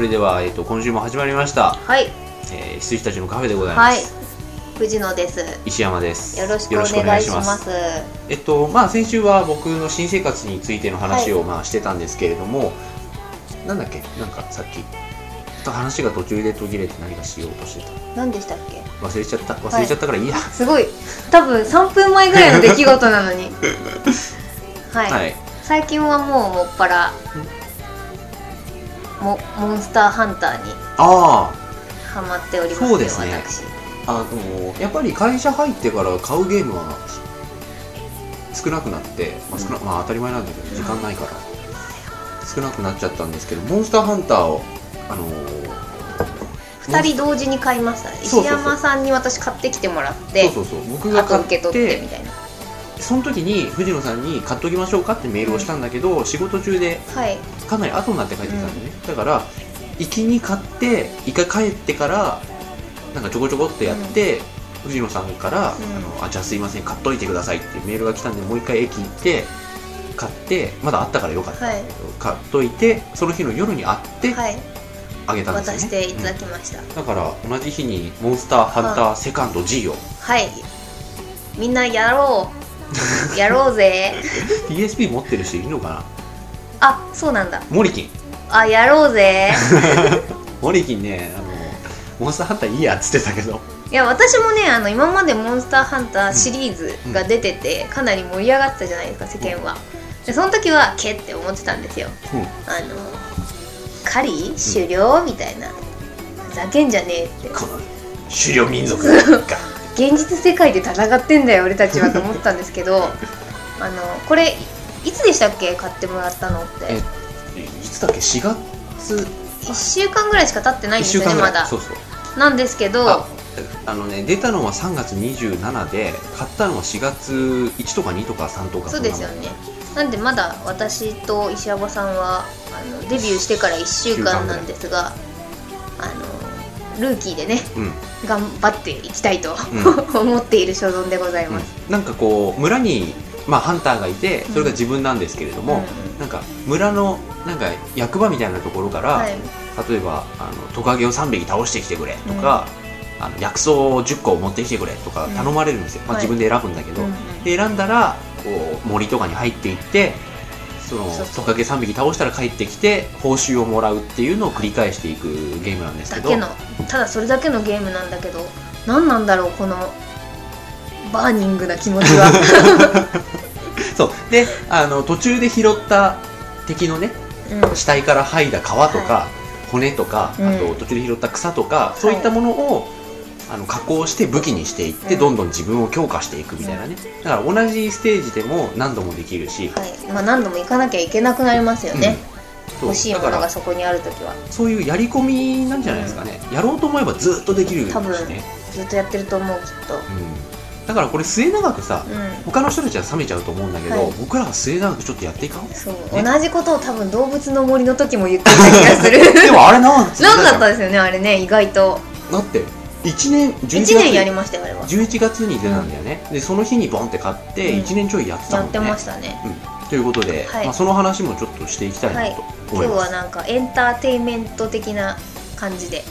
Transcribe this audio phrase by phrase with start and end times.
[0.00, 2.10] はいそれでは、えっと今週も始まりました、はい。
[2.50, 3.98] えー、羊たちのカフェでございまはい。
[3.98, 4.14] す、
[4.78, 5.44] 藤野です。
[5.66, 6.40] 石山です。
[6.40, 7.68] よろしくお願いします。
[8.30, 11.44] えっとまあ先週は僕の新生活についての話を、はい。
[11.48, 12.72] まあしてたんですけれども
[13.66, 14.02] なんだっけ？
[14.18, 14.82] なんかさっき
[15.68, 17.90] 話が途中で途切れて何かしようとしてた。
[18.16, 18.80] 何でしたっけ？
[19.04, 19.52] 忘れちゃった？
[19.52, 20.34] 忘れちゃったからいいや。
[20.38, 20.86] すごい。
[21.30, 23.50] 多分3分前ぐらいの出来事なのに。
[24.94, 27.12] はい、はい、最近はもうもっぱら
[29.20, 31.52] モモンスターハンターにあ
[32.12, 33.32] ハマっておりますそうですね。
[33.34, 33.62] 私。
[34.06, 36.96] ああのやっぱり会社入ってから買うゲームは
[38.54, 41.30] 少なくなって、まあ少なまあ、当たり前なんだけど時間ないから
[42.46, 44.62] 少なくなっちゃったんですけどモンスターハンターを
[45.08, 45.24] あの
[46.88, 50.90] 2人同時に買いました石山さんに私買ってきてもらってそうそうそう。
[50.90, 52.29] 僕が買っ受け取っててみたいな
[53.00, 57.36] その時に藤野さんに買っときましょうかってメールをしたんだけど、仕事中ではい。
[57.66, 59.42] かなり後になって帰ってきたんでね、だから
[59.98, 62.40] 行きに買って一回帰ってから
[63.14, 64.40] なんかちょこちょこっとやって、
[64.84, 65.96] 藤野さんから、うん。
[65.96, 69.44] あのあ「じゃあすいません買っといてください」ってメールが来たんでもう一回駅行って
[70.16, 71.82] 買ってまだあったからよかった、はい。
[72.18, 74.58] 買っといてその日の夜に会ってはい。
[75.26, 79.96] あげたんですよね、渡していただうんきました、だから同じ日に「モンスターハンターセカンド G」を。
[80.20, 80.48] はい。
[81.56, 82.59] みんなやろう
[83.36, 84.14] やろうぜ。
[84.68, 86.04] PSP 持ってる人いるのかな？
[86.80, 87.62] あそうなんだ。
[87.70, 88.10] モリキン
[88.48, 89.52] あやろうぜ。
[90.60, 91.44] モリキンねあの
[92.18, 93.60] モンスターハンターいいやっつってたけど。
[93.90, 99.76] いや私もねあの今までモンスターハンターシリーズが出てて、かなり盛り上がってたじゃないですか世間は。
[100.24, 102.08] でその時はけって思ってたんですよ。
[102.34, 102.40] うん。
[102.40, 102.48] あの
[104.04, 105.68] 狩り狩猟みたいな。
[106.48, 107.48] ふざけんじゃねえって。
[107.48, 107.80] この
[108.30, 109.12] 狩猟民族が
[109.94, 113.04] 現実世界で戦ってんだよ俺たちはと思ってたんですけど
[113.80, 114.56] あのこれ
[115.04, 115.74] いつでしたっけ？
[115.74, 116.86] 買ってもらったのって。
[117.56, 118.42] えいつだっけ？4
[118.98, 119.28] 月
[119.62, 121.64] ？1週間ぐらいしか経ってないん1ですよねまだ。
[121.64, 121.86] いそうそ
[122.36, 122.38] う。
[122.38, 123.26] なんですけどあ
[123.86, 127.32] あのね出たのは3月27で買ったのは4月
[127.78, 129.48] 1とか2とか3とかそうですよね。
[129.96, 135.12] なんでまだ私と石山さんはあのデビューしてから1週間なんですが
[135.98, 136.12] あの
[137.00, 137.92] ルーキーでねそん。
[138.26, 139.56] 頑張っていきたいと、う
[140.18, 141.92] 思っている所存でございうん、ます、うん。
[141.92, 143.14] なんかこう村に、
[143.46, 145.80] まあ、ハンターがいてそれが自分なんですけれども、うん。
[145.80, 145.84] うん
[146.20, 149.34] なんか村のなんか役場みたいなところから、はい。
[149.88, 152.66] 例えばあのトカゲを3匹倒してきてくれとか、
[153.18, 156.24] あの薬草を10個持ってきてくれとかうん頼まれるんですよ、まあ、はい。
[156.26, 157.42] 自分で選ぶんだけど、うんうん。
[157.42, 160.12] で選んだらこう森とかに入っていって
[160.90, 165.28] そのトカゲ3匹倒したら帰ってきて報酬をもらうっていうのを繰り返していく
[165.62, 166.30] ゲームなんですけど。
[166.30, 166.48] だけの
[166.86, 168.40] ただそれだけのゲームなんだけど
[168.86, 169.76] 何なんだろうこの
[171.12, 172.30] バーニングな気持ちは、
[173.96, 174.10] そう。
[174.30, 176.16] であの途中で拾った
[176.66, 177.10] 敵のね
[177.50, 177.76] うん。
[177.76, 179.26] 死体から剥いだ皮とか、
[179.70, 180.48] 骨とか、うん。
[180.48, 182.88] あと途中で拾った草とか、そういったものを
[183.50, 185.20] あの加工して武器にしていって、うん。
[185.20, 186.96] どんどん自分を強化していくみたいなね。
[187.24, 190.12] だから同じステージでも何度もできるし、はい。
[190.12, 192.16] まあ、何度も行かなきゃいけなくなりますよね、
[192.78, 192.88] そう。
[192.90, 194.34] 欲しいものがそこにある時は。
[194.50, 199.94] そういうやり込みなんじゃないですかね、やろうと思えばずっとできるし多分ね、ずっとやってると思うきっと。
[199.94, 202.44] うん、だからこれ末永くさ、うん。
[202.44, 204.12] 他の人たちは冷めちゃうと思うんだけど、はい。
[204.20, 205.68] 僕らは末永くちょっとやっていかん。
[205.68, 206.22] そう、ね。
[206.22, 209.18] 同じことを多分動物の森の時も言ってた気がする。
[209.42, 212.00] でもあれなんつ なかっただですよねあれね意外と。
[212.30, 212.62] だって
[213.02, 214.86] 1年11 1月年やりましたよあれは。
[214.86, 217.80] 11月に出たんだよね、でその日にボンって買ってうん。
[217.80, 219.40] 1年ちょいやってたもんね、やってましたね。
[219.82, 220.64] うん、ということで、はい。
[220.66, 222.88] まあ、その話もちょっとしていきたいなと思今日い。
[222.88, 225.16] ます、はなんかエンターテインメント的な
[225.56, 225.98] 感じで。
[225.98, 226.06] はい、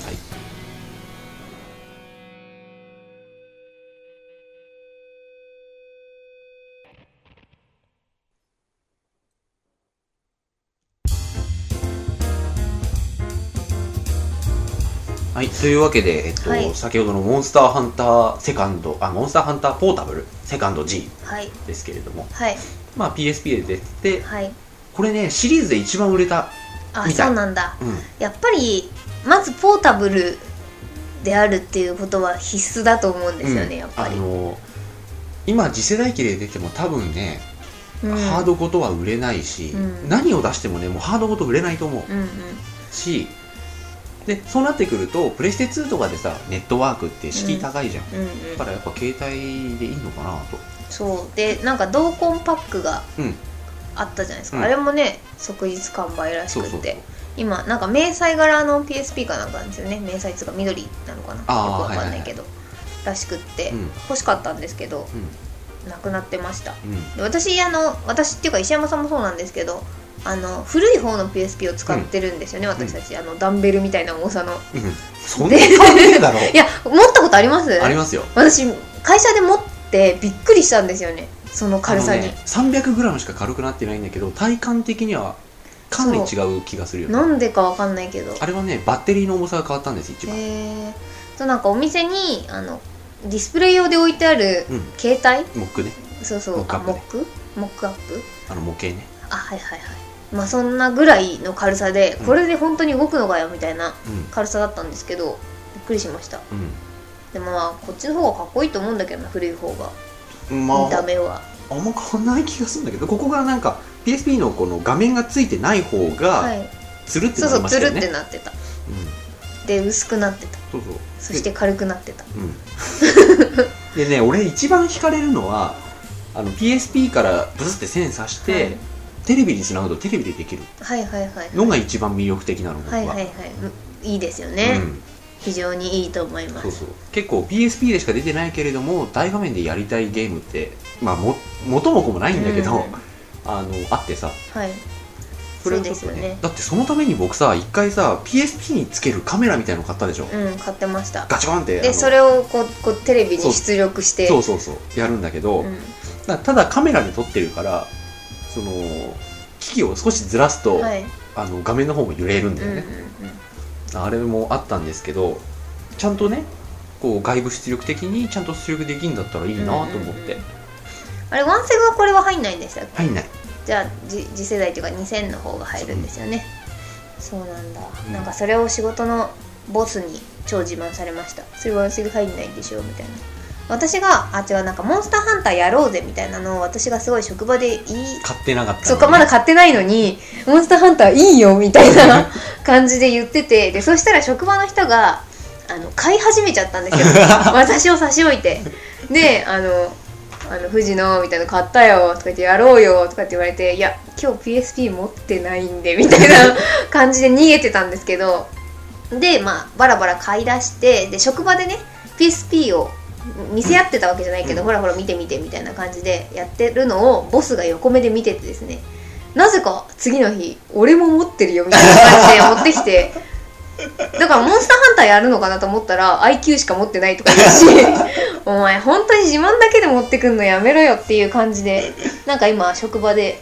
[15.48, 16.74] というわけで、えっとはい。
[16.76, 21.50] 先ほどのモンスターハンターセカンドあモンスターハンターポータブルセカンド G はい。
[21.68, 22.58] ですけれども、はい。
[22.98, 24.52] まあ、PSP で出ててはい。
[24.94, 26.50] これねシリーズで一番売れた、
[26.94, 27.28] あみたい。
[27.28, 27.78] そうなんだ。
[27.82, 28.90] うん、やっぱり
[29.26, 30.38] まずポータブル
[31.24, 33.78] であるっていうことは必須だと思うんですよね、うん。
[33.78, 34.58] やっぱり、あの
[35.48, 37.40] 今次世代機で出ても多分ね、
[38.04, 40.10] うん、ハードごとは売れないし、うん。
[40.10, 42.12] 何を出してもねもうハードごと売れないと思う。
[42.12, 42.28] うんうん。
[42.92, 43.28] し
[44.30, 48.52] でそうなってくるとプレステ2とかでさネットワークって敷居高いじゃん、うんうん。
[48.52, 50.58] だからやっぱ携帯でいいのかなと。
[50.92, 51.36] そう。
[51.36, 53.36] でなんか同梱パックがうん。
[53.96, 54.64] あったじゃないですか、うん。
[54.64, 56.70] あれもね即日完売らしくって。
[56.70, 57.02] そうそうそう。
[57.38, 60.00] 今なんか迷彩柄の PSP かなんかなんですよね。
[60.00, 61.40] 迷彩っつうか緑なのかな。
[61.40, 62.44] よくあーわかんないけど、
[63.04, 63.82] らしくって、うん。
[64.10, 65.08] 欲しかったんですけど
[65.86, 65.90] うん。
[65.90, 66.76] なくなってました。
[66.84, 67.16] うん。
[67.16, 69.84] で私あの私っていうか石山さんもそうなんですけど
[70.26, 73.16] あの古い方の PSP を使ってるんですよね、私たち。
[73.16, 74.54] あのダンベルみたいな重さの。
[74.54, 74.60] うん。
[75.16, 77.84] そんな関係だろいや持ったことあります？
[77.84, 78.24] ありますよ。
[78.36, 78.66] 私
[79.04, 79.60] 会社で持っ
[79.92, 85.36] てびっくりしたんですよねその軽さに、ね 300g しか軽くなってないんだけど体感的には
[85.90, 87.14] かなり違う気がするよね。
[87.14, 88.36] なんでかわかんないけど。
[88.40, 90.40] あれはねバッテリーの重さが変わったんです一番、へ
[90.90, 90.94] え
[91.38, 92.82] となんかお店にあの
[93.24, 94.82] ディスプレイ用で置いてあるうん。
[94.98, 95.92] 携帯、モックね。
[96.24, 96.58] そうそう。
[96.58, 96.94] モックアップね。
[96.94, 97.26] あモック？
[97.60, 98.22] モックアップ？
[98.50, 99.06] あの模型ね。
[99.30, 99.90] あはいはいはい
[100.32, 102.26] まあそんなぐらいの軽さで、うん。
[102.28, 103.94] これで本当に動くのかよみたいなう
[104.32, 105.40] 軽さだったんですけど
[105.76, 106.38] びっくりしました。
[106.38, 106.42] ん。
[107.34, 109.90] でもまあこっちの方がかっこいいと思うんだけどな古い方が。
[110.52, 111.42] うんま見た目は。
[111.72, 116.70] あんま変わんない気がするんだけどここがなんか PSP のこの画面がついてない方はがい。
[117.06, 118.52] つるってそうなりそうつるっましたよねてなってた。
[118.52, 119.68] うん。
[119.68, 120.58] で薄くなってた。
[120.72, 120.94] そうそう。
[121.20, 122.24] そして軽くなってた。
[122.36, 122.54] うん。
[123.96, 125.76] でね俺一番惹かれるのは
[126.36, 128.78] あの PSP からブスって線刺して、はい
[129.30, 130.64] テレビにつなぐとテレビでできる。
[130.82, 133.26] はいはいはいのが一番魅力的なの僕は、はいはいはい。
[133.62, 135.02] うんいいですよね、うん。
[135.40, 136.64] 非常にいいと思います。
[136.64, 136.88] そうそう。
[137.12, 141.36] 結構 PSP でしか出てないけれども大画面でやりたいゲームってまあも
[141.68, 142.82] 元も子もないんだけど、うん。
[143.46, 144.32] あのあってさ。
[144.52, 144.72] はい。
[145.62, 146.40] それですよね。
[146.42, 151.28] だってそのために僕さ一回さ PSP につけるカメラみたいの買ったでしょ、うん買ってました。
[151.30, 151.82] ガチャンって。
[151.82, 155.00] でそれをこうこうテレビに出力してそうそうそう。
[155.00, 155.78] やるんだけど、うん。
[156.26, 157.86] だただカメラで撮ってるから
[158.54, 158.72] その
[159.60, 161.04] 機器を少しずらすと、はい。
[161.36, 162.84] あの画面の方も揺れるんだよね、
[163.94, 165.40] あれもあったんですけど
[165.98, 166.44] ちゃんとね
[167.02, 170.38] こう外部出力的にちゃんと出力できるんだったらいいなと思って、
[171.30, 173.04] あれワンセグはこれは入んないんでしたっけ？
[173.04, 173.26] 入んない。
[173.66, 176.44] じゃあじ次世代というか2000の方が入るんですよね。
[177.20, 178.14] そうなんだ、うん。
[178.14, 179.30] なんかそれを仕事の
[179.72, 181.44] ボスに超自慢されました。
[181.56, 183.12] それワンセグ入んないんでしょみたいな
[183.70, 190.18] 私があ違うなんかモンスターハンターやろうぜみたいなのを私がすごい職場で言い買ってなかったのねそうかまだ買ってないのに
[190.48, 192.28] モンスターハンターいいよみたいな
[192.66, 195.22] 感じで言っててでそしたら職場の人が
[195.70, 197.06] あの買い始めちゃったんですよ。
[197.54, 198.62] 私を差し置いて。
[199.12, 199.94] であの
[200.50, 206.58] あの富士のみたいなの買ったよとか言ってやろうよとかって言われていや今日 PSP 持ってないんでみたいな
[206.90, 208.48] 感じで逃げてたんですけど。
[209.12, 211.80] でまあバラバラ買い出してで職場でね
[212.20, 212.92] PSP を
[213.54, 214.66] 見せ合ってたわけじゃないけど、うん。
[214.66, 218.80] ほらほら見て見てみたいな感じでやってるのをボスが横目で見ててですね
[219.36, 223.12] なぜか次の日俺も持ってるよみたいな感じで持ってきて
[224.20, 227.66] だからモンスターハンターやるのかなと思ったら IQ しか持ってないとか言うし
[228.46, 231.94] お前本当に自慢だけで持ってくんのやめろよっていう感じで
[232.26, 233.40] なんか今職場で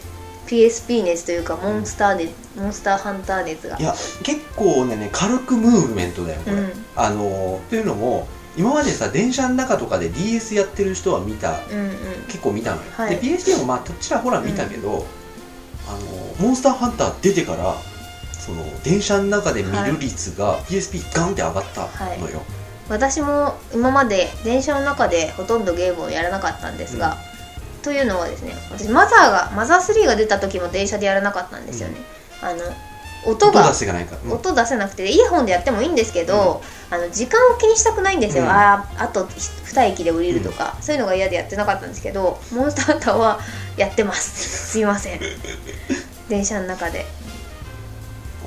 [0.48, 3.78] PSP 熱というかモンスター熱モンスターハンター熱が。
[3.78, 3.94] いや
[4.24, 6.86] 結構ね軽くムーブメントだよこれ、うん。
[6.95, 11.62] あのというのも今までさ電車の中とかで DS やってる人は見た。
[11.69, 11.98] うんうん。
[12.27, 13.15] 結構見たのよ、はい。
[13.15, 15.06] で PSP もまあちらほら見たけど、
[15.88, 17.75] あのモンスターハンター出てから
[18.33, 21.87] その電車の中で見る率が PSP ガンって上がった
[22.19, 22.42] のよ、
[22.90, 27.18] 私も今まで電車の中でほとんどゲームをやらなかったんですが、
[27.81, 31.95] というのはですね私マザーがマザー3が出た時も電車でやらなかったんですよね、
[32.42, 32.59] あの
[33.28, 34.31] 音が音出せがないから、うん。
[34.31, 38.50] 音出せなくてイヤホンでやってもいいんですけど、あの時間を気にしたくないんですよ、うん。
[38.50, 43.40] あああと2駅で降りるとか、そういうのが嫌でやってなかったんですけどモンスターハンターは
[43.76, 44.72] やってます。
[44.72, 45.19] すいません。
[46.30, 47.06] 電車の中で、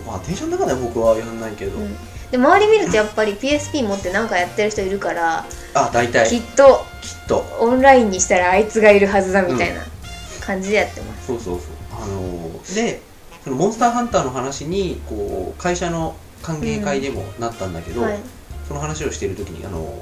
[0.06, 1.96] まあ電車の中では僕はやんないけど、うん。
[2.30, 5.44] で周り見るとやっぱり PSP 持って何かやってる人いるから
[5.74, 6.28] あ大体。
[6.28, 7.44] きっときっと。
[7.58, 9.82] オンラインにしたらあいつがいるはずだみたいな
[10.40, 11.60] 感じでやってます、そうそうそう。
[12.02, 13.09] あのーで
[13.44, 18.18] そのモンスターハンターの話にこう会社の歓迎会でもなったんだけど、はい。
[18.66, 20.00] その話をしている時にあの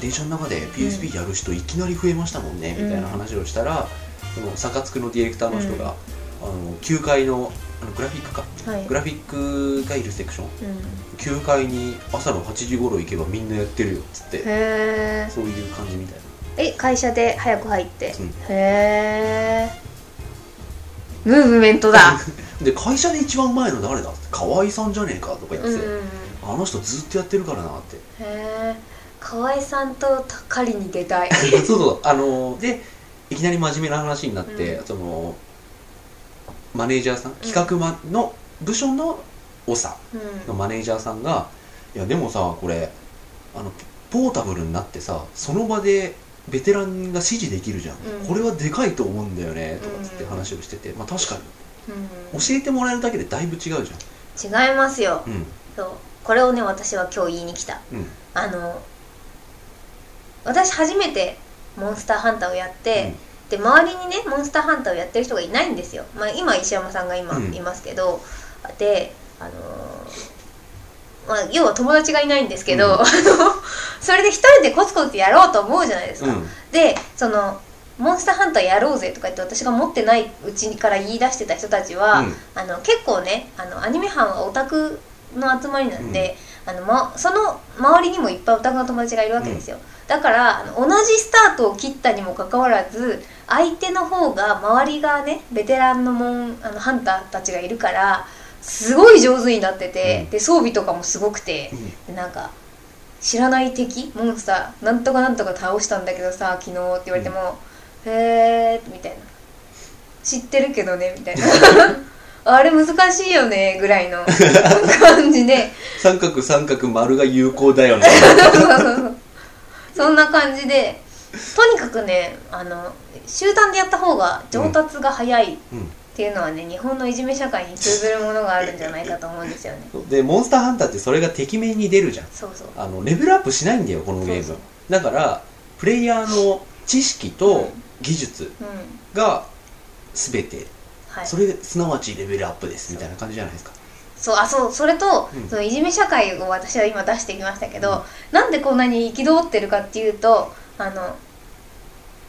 [0.00, 3.88] 電車の中で PSP やる人いきなり増えましたもんね、みたいな話をしたら
[4.34, 5.94] そのサカツクのディレクターの人が、
[6.42, 7.50] あの9階の
[7.80, 8.86] あのグラフィックかはい。
[8.86, 10.46] グラフィックがいるセクション。
[10.46, 14.38] うん、9階に朝の8時頃行けばみんなやってるよっつって
[15.30, 16.22] そういう感じみたいな。
[16.58, 18.22] え会社で早く入って、う。
[18.22, 19.70] んへえ
[21.24, 22.18] ムーブメントだ。
[22.62, 24.18] で会社で一番前の誰だって？
[24.30, 25.82] 河合さんじゃねえかとか言ってて、うん。
[25.82, 26.02] うんうんへ
[26.42, 27.96] あの人ずっとやってるからなって。
[28.20, 28.74] え
[29.20, 31.30] 河合さんと狩りに出たい。
[31.66, 32.82] そうそうあので
[33.30, 34.86] いきなり真面目な話になって、うん。
[34.86, 35.34] その
[36.74, 39.18] マネージャーさん企画マンの部署の
[39.66, 39.72] 長
[40.14, 40.46] うん。
[40.48, 41.46] のマネージャーさんが
[41.94, 42.90] 「いやでもさこれ
[43.54, 43.70] あの
[44.10, 46.16] ポータブルになってさその場で
[46.50, 48.26] ベテランが指示できるじゃん、うん。
[48.26, 53.82] これはでかいと思うんだよね」とかつってうん話をしてて、まあ確かうに教えてもらえるだけでだいぶ違うじゃん。
[53.82, 55.22] ん違いますよ。
[55.26, 55.46] うん。
[55.76, 55.90] そう。
[56.24, 57.80] これをね私は今日言いに来た。
[57.92, 58.06] うん。
[58.34, 58.80] あの
[60.44, 61.38] 私初めて
[61.76, 63.14] モンスターハンターをやって、
[63.50, 67.54] で周りにねモンスターハンターをやってる人がいないんですよ、まあ、今石山さんが今うん。
[67.54, 68.20] いますけど、
[68.78, 70.37] であのー
[71.28, 72.92] まあ、要は友達がいないんですけど、うん。
[72.94, 73.04] あ の
[74.00, 76.50] それで一人でコツコツやろうと思うじゃないですか、うん。
[76.72, 77.60] でその
[77.98, 82.36] モンスターハンターやろうぜとか言って私が持ってないうちから言い出してた人たちは、うん。
[82.54, 84.98] あの結構ねあのアニメ班はオタク
[85.36, 98.26] の集まりなんで、あのま、その周りにもいっぱいオタクの友達がいるわけですよ、だからあの同じスタートを切ったにもかかわらず相手の方が周りがねベテランのモンあのハンターたちがいるから
[98.68, 100.30] すごい上手になってて、うん。
[100.30, 101.70] で装備とかもすごくて、
[102.06, 102.50] でなんか
[103.20, 107.58] 知らない敵モンスターなんとかなんとか倒したんだけどさ昨日って言われても、
[108.06, 109.18] へえみたいな。
[110.22, 111.42] 知ってるけどねみたいな。
[112.44, 114.24] あれ難しいよねぐらいの
[115.00, 115.70] 感じで。
[116.00, 118.06] 三角三角丸が有効だよね。
[119.96, 121.00] そんな感じで
[121.56, 122.92] とにかくねあの
[123.26, 125.58] 集団でやった方が上達が早い
[126.18, 129.80] っうんていうのはね日本のいじめ社会に通ずるものがあるんじゃないかと思うんですよね。
[130.10, 132.26] でモンスターハンターってそれが敵面に出るじゃん。
[132.34, 132.68] そうそう。
[132.76, 134.56] あのレベルアップしないんだよこのゲーム。
[134.90, 135.42] だから
[135.78, 137.70] プレイヤーの知識と
[138.00, 139.18] 技術うん。
[139.18, 139.44] が
[140.14, 140.66] 全て、
[141.08, 141.26] はい。
[141.26, 143.70] それすなわちレベルアップですみたいな感じじゃないですか。
[144.16, 145.48] そうあそうそれと、うん。
[145.48, 151.14] そのいじめ社会を私は今出してきましたけど、なんでこんなに憤ってるかっていうとあの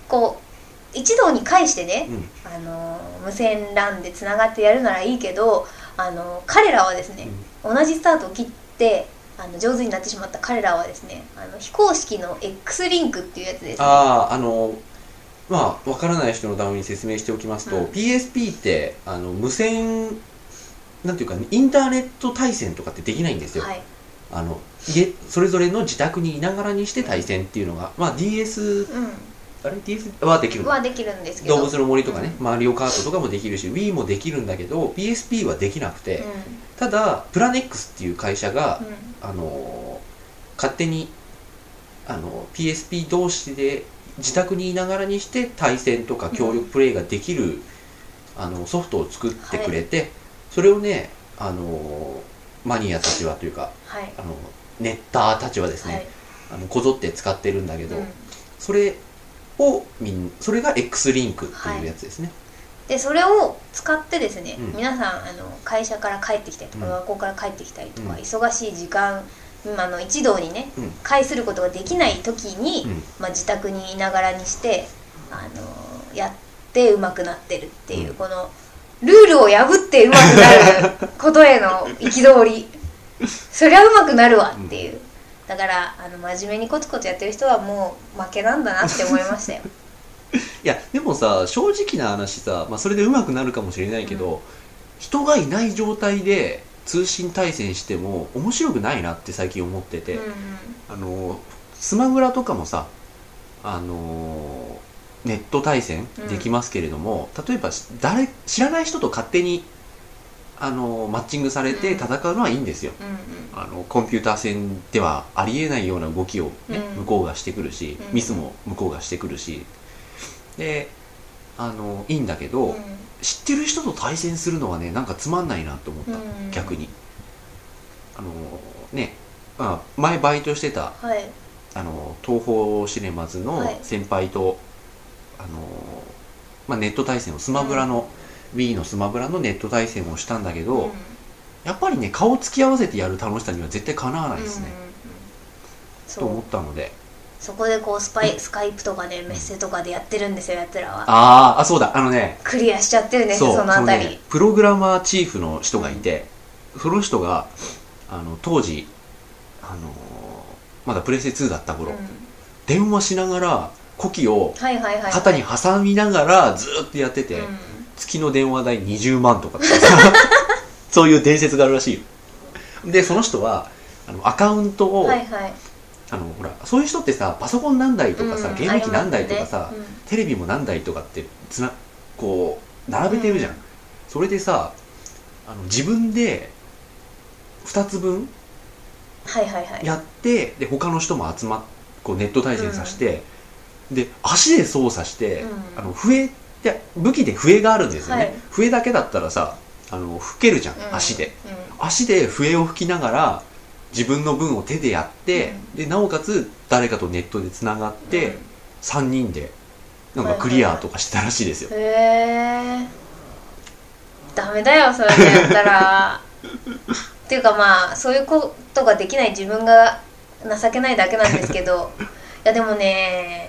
[0.08, 0.49] こう
[0.94, 2.30] 一堂に会してね、うん。
[2.52, 5.68] あの無線 LAN でつながってやるならいいけど
[5.98, 7.28] あの彼らはですね、
[7.64, 8.46] 同じスタートを切っ
[8.78, 13.86] てあの上手になってしまった彼らはですねあの非公式の X リンクっていうやつですね。
[13.86, 14.74] あああの
[15.50, 17.86] まあわからない人のために説明しておきますと、うん。
[17.86, 20.10] PSP ってあの無線
[21.04, 23.82] なんていうかインターネット対戦とかってできないんですよ、はい。
[24.32, 28.88] あの家それぞれの自宅にいながらにして対戦っていうのが、まあ DS う
[29.64, 31.58] あれ DS はできるはできるんですけど。
[31.58, 36.24] 動物の森とかね、うマリオカートとかもできるし Wii もできるんだけど PSP はできなくて、う
[36.80, 38.94] ただプラネックスっていう会社がん、うん。
[39.22, 40.00] あの
[40.56, 41.10] 勝手に
[42.08, 43.84] あの PSP 同士で
[44.18, 47.62] 自宅にいながらにして対戦とか協力プレイができる、
[48.38, 50.12] あのソフトを作ってくれて、
[50.52, 52.22] それをねあの
[52.66, 54.14] マニアたちはというかはい。
[54.18, 54.36] あの
[54.80, 56.08] ネッターたちはですね、はい。
[56.54, 58.08] あのこぞって使ってるんだけど、うん。
[58.58, 58.96] それ
[59.60, 62.32] をみんそれが X リンクっていうやつですね、
[62.90, 64.78] でそれを使ってですね、うん。
[64.78, 66.92] 皆さんあの会社から帰ってきたりとか、うん。
[66.92, 68.16] 学校から帰ってきたりとか、うん。
[68.16, 69.24] 忙しい時間
[69.64, 70.92] 今の一堂にねうん。
[71.04, 73.04] 会することができない時に、うん。
[73.20, 74.88] まあ、自宅にいながらにして、
[75.32, 76.32] あのやっ
[76.74, 78.16] て上手くなってるっていう、うん。
[78.16, 78.50] この
[79.04, 82.68] ルールを破って上手くなることへの憤り。
[83.52, 85.00] そりゃ上手くなるわっていう、
[85.50, 89.62] だからあの真面目にコツコツやってる人はもう負けなんだなって思いましたよ。
[90.64, 94.40] いやでもさ正直な話さ、まあ、それで上手くなるかもしれないけど、う
[95.00, 100.34] 人がいない状態で通信対戦しても面白くないなって最近思ってて、うんうん。
[100.88, 101.40] あの
[101.74, 102.86] スマブラとかもさ
[103.64, 104.80] あの
[105.26, 109.64] ネット対戦できますけれども、例えば誰知らない人と勝手に
[110.62, 111.98] あのマッチングされてうん。
[111.98, 112.92] 戦うのはいいんですよ、
[113.54, 116.96] あのコンピューター戦ではありえないような動きを、ねうん。
[117.02, 118.16] 向こうがしてくるし、うん。
[118.16, 119.66] ミスも向こうがしてくるし。
[120.58, 120.90] で
[121.58, 122.76] あのいいんだけど、うん。
[123.22, 126.52] 知ってる人と対戦するのはねなんかつまんないなと思った、うん。
[126.52, 126.90] 逆に。
[128.18, 128.30] あの
[128.92, 129.14] ね、
[129.58, 131.30] まあ、前バイトしてたはい。
[131.74, 133.80] あの東宝シネマズのはい。
[133.82, 134.58] 先輩と、
[135.38, 135.48] あの
[136.68, 138.10] まあ、ネット対戦をスマブラの、
[138.56, 140.92] Wii のスマブラのネット対戦をしたんだけど、うん。
[141.64, 144.92] やっぱりね顔つき合わせてやる楽しさには絶対かなわないですね、うんうんうん。
[146.16, 146.92] と思ったので。
[147.40, 151.06] そこでこうスパイスカイプとかでメッセとかでやってるんですよやつらは。
[151.08, 151.98] あーあそうだ。
[151.98, 156.26] あのねクリアしちゃってるんですそうよそのあたり、ね、プログラマーチーフの人がいて、
[156.82, 157.48] その人が
[158.10, 158.88] あの当時
[159.62, 159.94] あの
[160.86, 161.98] まだプレステ2だった頃、うん。
[162.66, 165.12] 電話しながら古希をはいはいはいはい。
[165.14, 167.69] 肩に挟みながらずーっとやってて、うん
[168.00, 169.68] 月の電話代20万とかって
[170.90, 172.92] そういう伝説があるらしいよ。
[172.92, 173.70] でその人は
[174.08, 175.54] あのアカウントを、はいはい。
[176.12, 179.96] あのほらそういう人ってさパソコン何台とかさ、うんゲーム機何台とかさ、ありますね。
[180.08, 181.72] テレビも何台とかってつな
[182.18, 183.58] こう並べてるじゃん、うん。
[184.08, 184.74] それでさ
[185.48, 186.50] あの自分で
[187.66, 188.30] 2つ分うん
[189.26, 189.86] はいはいはい。
[189.86, 191.62] やってで他の人も集まっ
[192.04, 193.22] こうネット対戦させて、
[193.92, 195.50] で足で操作して、うん。
[195.78, 198.34] あの笛って武器で笛があるんですよね、はい。
[198.52, 199.58] 笛だけだったらさ
[199.92, 201.34] あの吹けるじゃん、うん足で。
[201.80, 201.86] うん。
[201.86, 203.44] 足で笛を吹きながら
[203.92, 208.38] 自分の分を手でやって、でなおかつ誰かとネットでつながって、
[208.82, 209.52] 3人で
[210.16, 212.88] なんかクリアとかしてたらしいですよ、へえ
[214.36, 216.22] ダメだよそれでやったら。
[217.26, 220.00] っていうかまあそういうことができない自分が
[220.44, 221.92] 情けないだけなんですけど。
[222.46, 223.49] いやでもね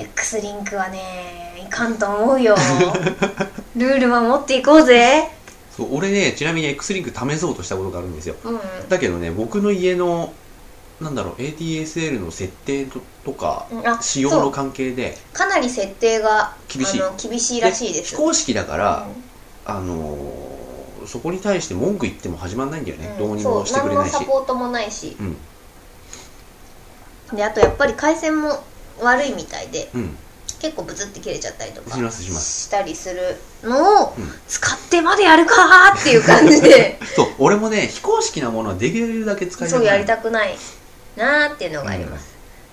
[0.00, 2.54] X リンクはねいかんと思うよ。
[3.76, 5.30] ルール守っていこうぜ。
[5.76, 8.36] そう俺ねちなみに X リンク試そうとしたことがあるんですよ。
[8.44, 8.60] うん。
[8.88, 10.32] だけどね僕の家の
[11.00, 13.66] なんだろう ADSL の設定ととか
[14.00, 17.28] 仕様の関係でかなり設定が厳しい。
[17.28, 18.10] 厳しいらしいです。
[18.10, 19.06] 非公式だから、
[19.66, 19.74] うん。
[19.76, 20.54] あのー
[21.06, 23.18] そこに対して文句言っても始まんないんだよね、うん。
[23.18, 24.12] どうにもしてくれないし。
[24.12, 25.16] 何のサポートもないし。
[25.20, 25.22] う
[27.34, 27.36] ん。
[27.36, 28.62] であとやっぱり回線も
[29.00, 30.16] 悪いみたいでうん。
[30.60, 32.68] 結構ブツって切れちゃったりとかしますします。
[32.68, 34.32] したりするのをうん。
[34.48, 36.98] 使ってまでやるかーっていう感じで。
[37.14, 40.56] そう俺もね非公式なものはできるだけ使いたくないそうやりたくない
[41.16, 42.26] なーっていうのがあります、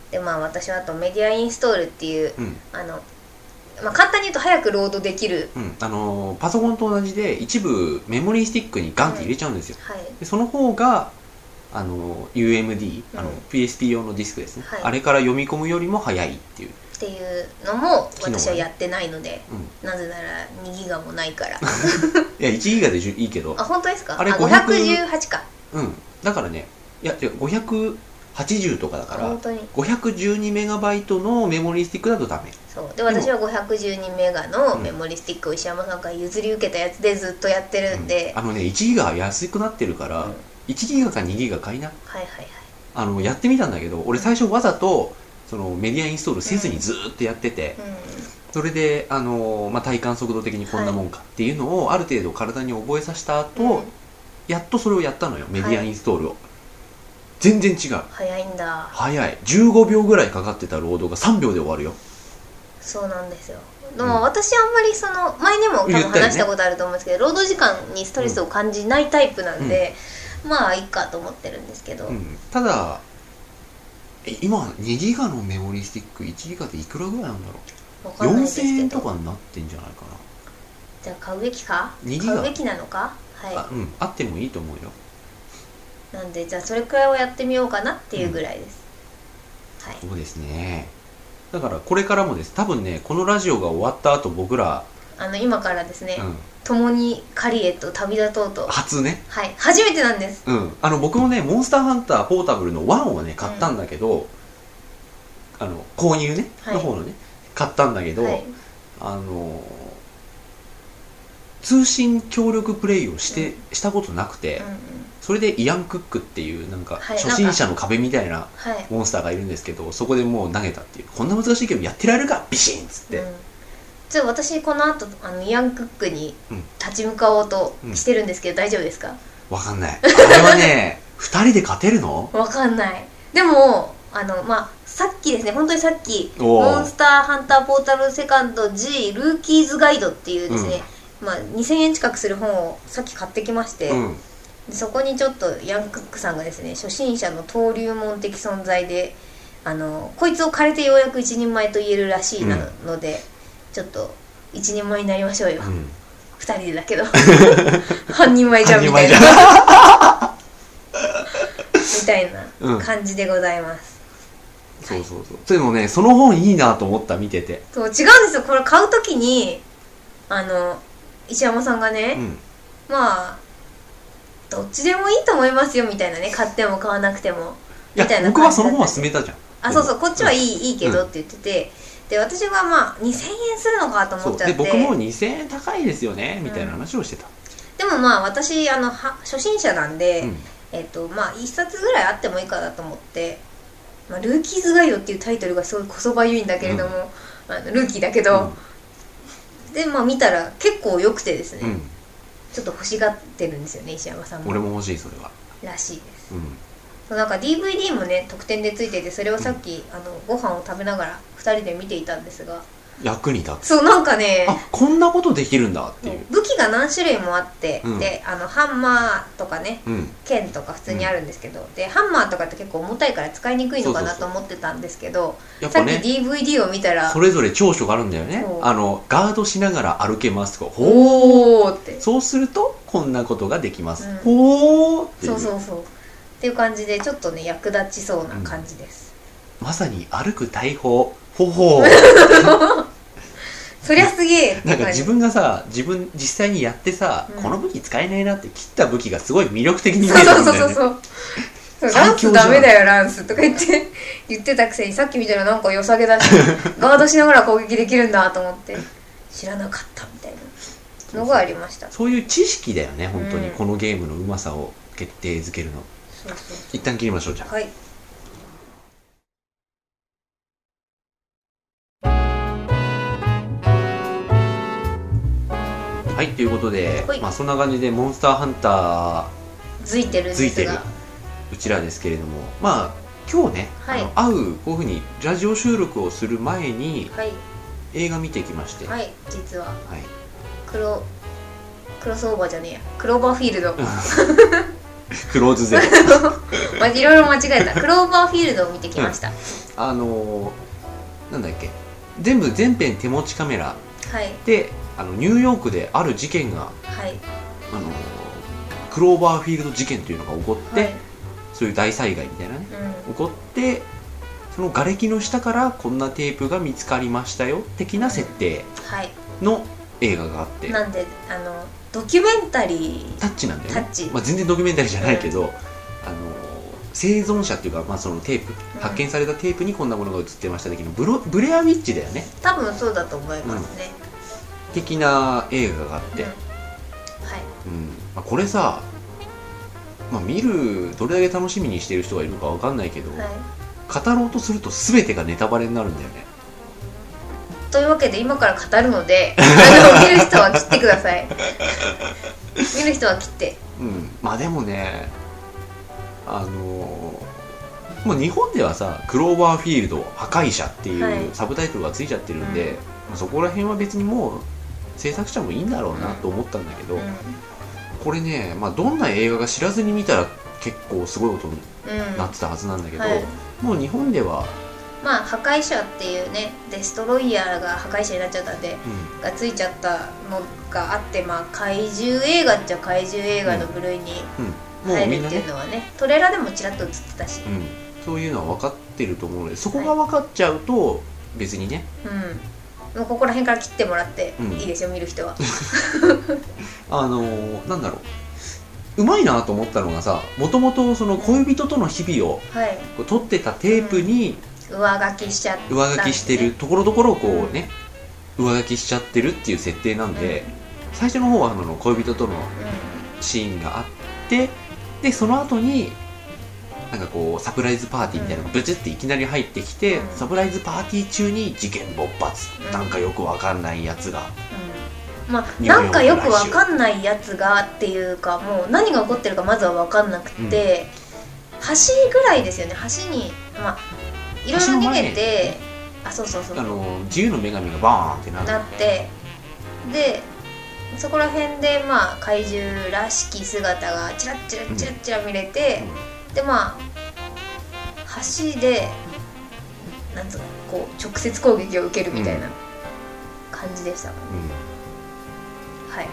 [0.10, 2.58] でまあ私はあとメディアインストールっていううん。
[2.72, 3.00] あの、
[3.84, 5.50] まあ、簡単に言うと早くロードできる。
[5.56, 5.76] うん。
[5.80, 9.98] あのーパソコンと同じで一部メモリースティックにガンって入れちゃうんですよ、はい。
[10.20, 11.12] でその方が
[11.74, 13.36] あの UMD あのうん。
[13.50, 14.82] PSP 用のディスクですね、はい。
[14.84, 21.58] あれから読み込むよりも早いっていう、っていうのも私はやってないので、うん、なぜなら2ギガもないから。
[22.40, 23.56] いや1ギガで十いいけど。
[23.58, 24.20] あ本当ですか？
[24.20, 24.66] あれあ500
[25.08, 25.44] 518か。
[25.74, 25.96] うん。
[26.24, 26.68] だからね
[27.02, 29.60] いや違う580とかだから本当に。
[29.74, 32.52] 512メガバイトのメモリースティックだとダメ。
[32.74, 32.98] そう。
[32.98, 40.36] で私は512メガのメモリスティックを石山さんから譲り受けたやつでずっとやってるんで、あのね1ギガ安くなってるから、うん
[40.72, 41.88] 1ギガか2ギガ買いな。
[41.88, 42.48] はいはいはい。
[42.94, 45.16] あのやってみたんだけど俺最初わざと
[45.50, 47.82] そのメディアインストールせずにずーっとやってて、う
[48.52, 53.84] それで、あのまあ、体感速度的にこんなもんかっていうのをある程度体に覚えさせた後、ん、うん、
[54.48, 56.36] やっとそれをやったのよメディアインストールを、
[57.40, 58.04] 全然違う。
[58.12, 58.90] 早いんだ。
[58.92, 59.38] 早い。
[59.46, 61.94] 15秒ぐらいかかってたロードが3秒で終わるよ。
[62.82, 63.60] そうなんですよ。
[63.96, 69.96] でも私あんまりその前にも多分話したことあると思うんですけど、労働時間にストレスを感じないタイプなんで、
[70.48, 73.00] まあいいかと思ってるんですけど、うん、ただ
[74.26, 77.60] え今2ギガのメモリースティック1ギガでいくらぐらいなんだろ
[78.06, 78.08] う？
[78.08, 80.06] わかんないです4000け円とどかになってんじゃないか
[81.04, 82.34] じゃあ買うべきか？2ギガ。
[82.34, 83.14] 買うべきなのか？
[83.44, 83.88] な、あはうん。
[84.00, 84.92] あってもいいと思うよ。
[86.14, 88.84] いなんでじゃあそれくらいをやってみようかなっていうぐらいです、
[89.84, 89.98] はい。
[90.02, 90.88] そうですね。
[91.52, 92.54] だからこれからもです。
[92.54, 94.86] 多分ねこのラジオが終わった後僕ら、
[95.18, 98.68] あの今からですね、うん、共にカリへと旅立とうと。
[98.68, 99.24] 初ね。
[99.30, 99.54] はい。
[99.58, 100.44] 初めてなんです。
[100.46, 104.28] うん、あの僕もねモンスターハンターポータブルの1をね買ったんだけど、
[105.60, 106.76] あの購入ね、はい。
[106.76, 107.14] の方のね
[107.56, 108.44] 買ったんだけど、はい。
[109.00, 109.64] あの
[111.62, 114.78] 通信協力プレイをして、したことなくて、うんうん。
[115.22, 117.18] それでイアン・クックっていうなんかはい。
[117.18, 118.86] 初心者の壁みたいなはい。
[118.90, 121.08] モンスターがいるんですけどそこでもう投げたっていう。
[121.16, 122.46] こんな難しいゲームやってられるか？
[122.50, 123.34] ビシンっつって、うん、
[124.12, 126.64] じゃあ私この後あのイアン・クックにうん。
[126.80, 129.16] 立ち向かおうとしてるんですけど、大丈夫ですか？
[129.50, 130.00] わかんない。
[130.02, 132.30] あれはね 2人で勝てるの？
[132.34, 133.06] わかんない。
[133.34, 136.46] でもあのまあさっきですね本当にさっき「おー。
[136.76, 140.84] モンスターハンターポータルセカンド G ルーキーズガイド」っていうですね、
[141.22, 144.18] まあ、2000円近くする本をさっき買ってきまして、うん。
[144.68, 149.16] でそこにちょっとヤン・クックさんがですね初心者の登竜門的存在で
[149.64, 153.24] あのこいつを借りてようやく一人前と言えるらしいなので、
[153.74, 154.14] ちょっと
[154.54, 155.86] 一人前になりましょうよ、うん。
[156.38, 157.04] 二人でだけど。
[158.12, 159.18] 半人前じゃんみたいな。
[162.02, 164.00] みたいうんな感じでございます、
[164.84, 165.58] そうそうそう。
[165.58, 167.64] でもねその本いいなと思った見てて。
[167.74, 168.42] そう違うんですよ。
[168.42, 169.62] これ買う時に
[170.30, 170.80] あの
[171.30, 172.40] 石山さんがね、うん。
[172.90, 173.38] まあ
[174.50, 176.32] どっちでもいいと思いますよみたいなね。
[176.32, 177.56] 買っても買わなくても。
[177.96, 179.38] みたいな僕はその本は勧めたじゃん。
[179.62, 180.00] あそうそう。
[180.00, 181.72] こっちはいい,、いいけどうんって言ってて
[182.12, 183.14] で私がまあ2000円
[183.58, 184.54] するのかと思っちゃって。
[184.54, 187.26] で僕も2000円高いですよねみたいな話をしてた、
[187.78, 190.38] でもまあ私あのは初心者なんで、うん。
[190.74, 193.40] えっとまあ1冊ぐらいあってもいいかなと思って
[194.10, 197.12] 「まあ、ルーキーズガイド」っていうタイトルがすごいこそばゆいんだけれども、
[197.48, 198.52] あのルーキーだけど、
[199.74, 201.82] でまあ見たら結構良くてですね、うん、うん
[202.54, 204.52] ちょっと欲しがってるんですよね石山さんも。
[204.52, 205.32] 俺も欲しいそれは。
[205.64, 206.34] らしいです。
[206.34, 206.58] うん
[207.16, 212.62] なんか DVD もね特典でついていてそれをさっき、あのご飯を食べながら2人で見ていたんですが。
[213.04, 213.68] 役に立つ。
[213.70, 214.46] そうなんかね。
[214.48, 216.20] あこんなことできるんだっていう。
[216.30, 218.00] 武器が何種類もあって、うん。
[218.00, 220.10] であのハンマーとかねうん。
[220.24, 228.46] 剣とか普通にあるんですけど、でハンマーとかって結構重たいから使いにくいのかなと思ってたんですけどさっきやっぱね DVD を見たらそれぞれ長所があるんだよね。
[228.62, 231.98] あのガードしながら歩けますとかほおーって。
[231.98, 234.18] うそうするとこんなことができます、うん。
[234.18, 235.80] ほーっていそうそうそう。
[235.80, 235.84] っ
[236.42, 239.14] ていう感じでちょっとね役立ちそうな感じです、
[239.60, 241.86] まさに歩く大砲ほほう。
[243.84, 244.62] そりゃすげえ。
[244.64, 247.44] なんか自分がさ自分実際にやってさ、うん。
[247.44, 251.02] この武器使えないなって切った武器がすごい魅力的に見そうえたんそうだよねそうそう。
[251.82, 253.88] そうランスダメだよランスとか言って
[254.30, 256.30] 言ってたくせにさっき見たらなんか良さげだし
[256.80, 258.78] ガードしながら攻撃できるんだと思って
[259.34, 260.38] 知らなかったみたいな。
[261.14, 261.92] のがありました。
[261.92, 263.56] そういう知識だよね本当に、うん。
[263.56, 265.84] このゲームのうまさを決定づけるの。
[266.26, 266.58] そうそう。
[266.74, 267.54] 一旦切りましょうじゃあ。
[267.54, 267.68] はい
[276.22, 277.20] はいということで、はい。
[277.20, 279.26] まあそんな感じでモンスターハンタ
[279.84, 280.70] ついてるんついてる
[281.52, 282.94] うちらですけれどもまあ
[283.28, 284.02] 今日ね、はい。
[284.14, 287.32] あの会うこういうふうにラジオ収録をする前にはい。
[287.96, 289.74] 映画見てきまして、はいはい実は。
[290.68, 291.02] クロ
[292.00, 292.80] クロスオーバーじゃねえや。
[293.00, 293.74] クローバーフィールド。
[295.34, 295.84] クローズゼロ。
[296.80, 297.82] まいろいろ間違えた。
[297.82, 299.32] クローバーフィールドを見てきました、
[299.76, 301.72] あのーなんだっけ。
[302.22, 303.76] 全部全編手持ちカメラ。
[304.12, 304.32] はい。
[304.46, 304.70] で
[305.02, 307.20] あのニューヨークである事件が、はい。
[307.74, 307.92] あのー
[308.92, 310.94] クローバーフィールド事件というのが起こって、はい。
[311.54, 312.66] そういう大災害みたいなね
[313.08, 313.14] うん。
[313.14, 313.82] 起こって
[314.56, 319.10] その瓦礫の下からこんなテープが見つかりましたよ的な設定はい。
[319.42, 319.66] の
[320.02, 323.82] 映画があって、なんであのドキュメンタリタッチなんだよね。
[323.82, 324.08] タッチ。
[324.08, 325.52] まあ、全然ドキュメンタリーじゃないけど、あの
[326.92, 328.82] 生存者っていうか、まあ、そのテープ、うん。
[328.82, 332.26] 発見されたテープにこんなものが映ってました的なブロブレアウィッチだよね。
[332.42, 333.90] ー多分そうだと思いますね、
[334.74, 336.32] 的な映画があって、うんうん。
[336.32, 337.42] はい
[338.16, 338.82] まあ、これさ、
[340.12, 343.30] まあ、見るどれだけ楽しみにしてる人がいるかわかんないけど、はい。
[343.94, 346.26] 語ろうとすると全てがネタバレになるんだよね。
[347.72, 351.28] というわけで今から語るので あの見る人は切ってください。
[352.78, 353.58] 見る人は切って。
[353.80, 354.10] うん。
[354.22, 355.10] まあでもね
[356.28, 357.14] あのも
[358.08, 361.14] う日本ではさ「クローバーフィールド破壊者」ってはい。
[361.14, 362.76] いうサブタイトルがついちゃってるんで、うん。
[362.76, 362.82] ま
[363.14, 364.32] あそこら辺は別にもう
[365.02, 367.02] 制作者もいいんだろうなと思ったんだけど、うん。
[368.04, 370.28] これね、まあ、どんな映画が知らずに見たら
[370.62, 372.18] 結構すごいことにうん。
[372.18, 373.24] なってたはずなんだけど、はい。
[373.64, 374.46] もう日本では、
[375.04, 378.78] まあ破壊者っていうねデストロイヤーが破壊者になっちゃったんで
[379.20, 384.12] うがついちゃったのがあってまあ怪獣映画っちゃ怪獣映画の部類に
[384.86, 385.92] 入るっていみんなねうのはね。
[385.98, 387.42] トレーラーでもちらっと映ってたし。
[387.42, 387.64] うん、
[388.06, 391.02] そういうのは分かってると思うのでそこが分かっちゃうと
[391.36, 392.40] 別にねうん
[392.96, 394.52] もうここら辺から切ってもらってうん。
[394.54, 395.36] いいですよ、見る人は。
[396.90, 398.00] あのーなんだろ
[398.98, 399.02] う。
[399.02, 402.78] うまいなと思ったのがさもともとその恋人との日々をはい。
[402.98, 404.38] こう撮ってたテープに
[404.70, 405.74] 上書きしちゃった。
[405.74, 407.70] 上書きしてるところどころをこうね
[408.38, 410.44] 上書きしちゃってるっていう設定なんで、
[410.94, 412.38] 最初の方はあの恋人とのう
[413.22, 414.50] シーンがあって
[415.02, 415.92] でその後に
[416.92, 420.16] なんかこうサプライズパーティーみたいなのがブチっていきなり入ってきて、うん。
[420.16, 422.72] サプライズパーティー中に事件勃発、うん。
[422.72, 424.20] なんかよくわかんないやつが。
[424.20, 424.26] んう
[425.32, 425.34] ん。
[425.34, 430.88] まあなんかよくわかんないやつがっていうかもう何が起こってるかまずはわかんなくて、
[431.62, 432.76] 橋ぐらいですよね。
[432.76, 433.78] 橋にまあ
[434.46, 435.58] いろいろ逃げて
[436.04, 436.60] あそうそうそう。
[436.60, 439.08] あの自由の女神がバーンってなって
[439.94, 440.22] で
[440.98, 445.84] そこら辺でまあ怪獣らしき姿がチラッチラッチラッチラ見れて、
[446.34, 446.92] でまあ
[448.38, 448.88] 橋で
[450.16, 452.50] なんつうのこう直接攻撃を受けるみたいな
[453.52, 454.16] 感じでした、うん。
[455.90, 456.08] はい。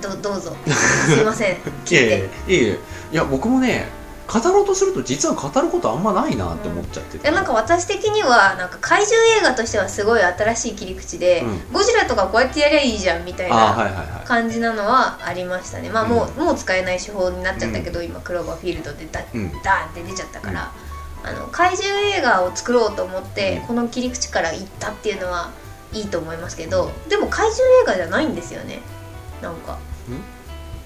[0.00, 0.56] どどうぞ。
[0.66, 1.56] すいません。
[1.90, 2.78] いやいやいやいやい
[3.12, 3.88] や僕もね
[4.26, 11.72] 語ろうとすると実は語ることあんまないなって思っちゃってて、いやなんか私的にはなんか怪獣映画としてはすごい新しい切り口で、うん。
[11.72, 15.90] ゴジラとかこうやってやりゃいいじゃんみたいな感じなのはありましたね。
[15.90, 19.52] まあもう,、もう使えない手法になっちゃったけど、今クローバーフィールドでダッうん。
[19.62, 20.72] ダーンって出ちゃったから、
[21.22, 25.50] あの怪獣映画を作ろうと思って、うんこの切り口から行ったっていうのは
[25.92, 28.80] いいと思いますけど、でも怪獣映画じゃないんですよね。
[29.42, 29.78] なんか。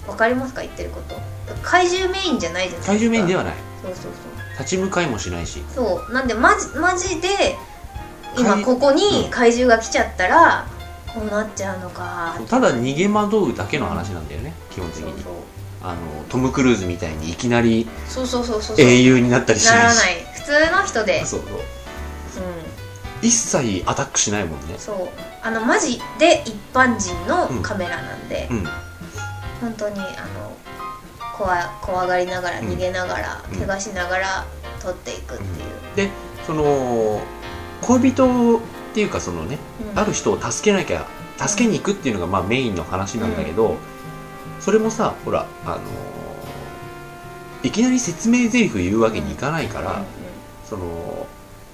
[0.06, 0.62] わかりますか？
[0.62, 1.20] 言ってること
[1.62, 2.86] 怪獣メインじゃないじゃないですか。
[2.86, 3.54] 怪獣メインではない。
[3.82, 4.12] そうそうそう。
[4.58, 5.62] 立ち向かいもしないし。
[5.74, 6.12] そう。
[6.12, 7.56] なんでマジマジで
[8.36, 10.66] 今怪ここに怪獣が来ちゃったら
[11.14, 12.38] こうなっちゃうのか。
[12.48, 15.24] ただ逃げ惑うだけの話なんだよね基本的に。
[15.80, 18.86] あのトム・クルーズみたいにいきなりそうそうそうそうそう。
[18.86, 19.98] 英雄になったりしなないし。
[20.00, 20.14] らない。
[20.34, 21.24] 普通の人で。
[21.24, 21.50] そうそう。
[21.50, 21.58] う
[23.22, 24.74] 一切アタックしないもんね。
[24.74, 25.08] んそう。
[25.42, 28.64] あのマジで一般人のカメラなんで、うん。
[29.60, 30.56] 本当にあの
[31.38, 32.68] 怖怖がりながらうん。
[32.68, 33.58] 逃げながら、うん。
[33.58, 34.46] 怪我しながら
[34.80, 35.46] 撮っていくってい
[36.04, 36.10] う、で
[36.46, 37.20] その
[37.82, 38.60] 恋人っ
[38.94, 39.58] ていうかそのね
[39.92, 39.98] うん。
[39.98, 41.06] ある人を助けなきゃ
[41.38, 43.76] 助けに行くっていうのがまあメインの話なんだけど、
[44.60, 45.78] それもさほらあの
[47.62, 50.04] いきなり説明台詞言うわけにいかないから、うん
[50.68, 51.26] その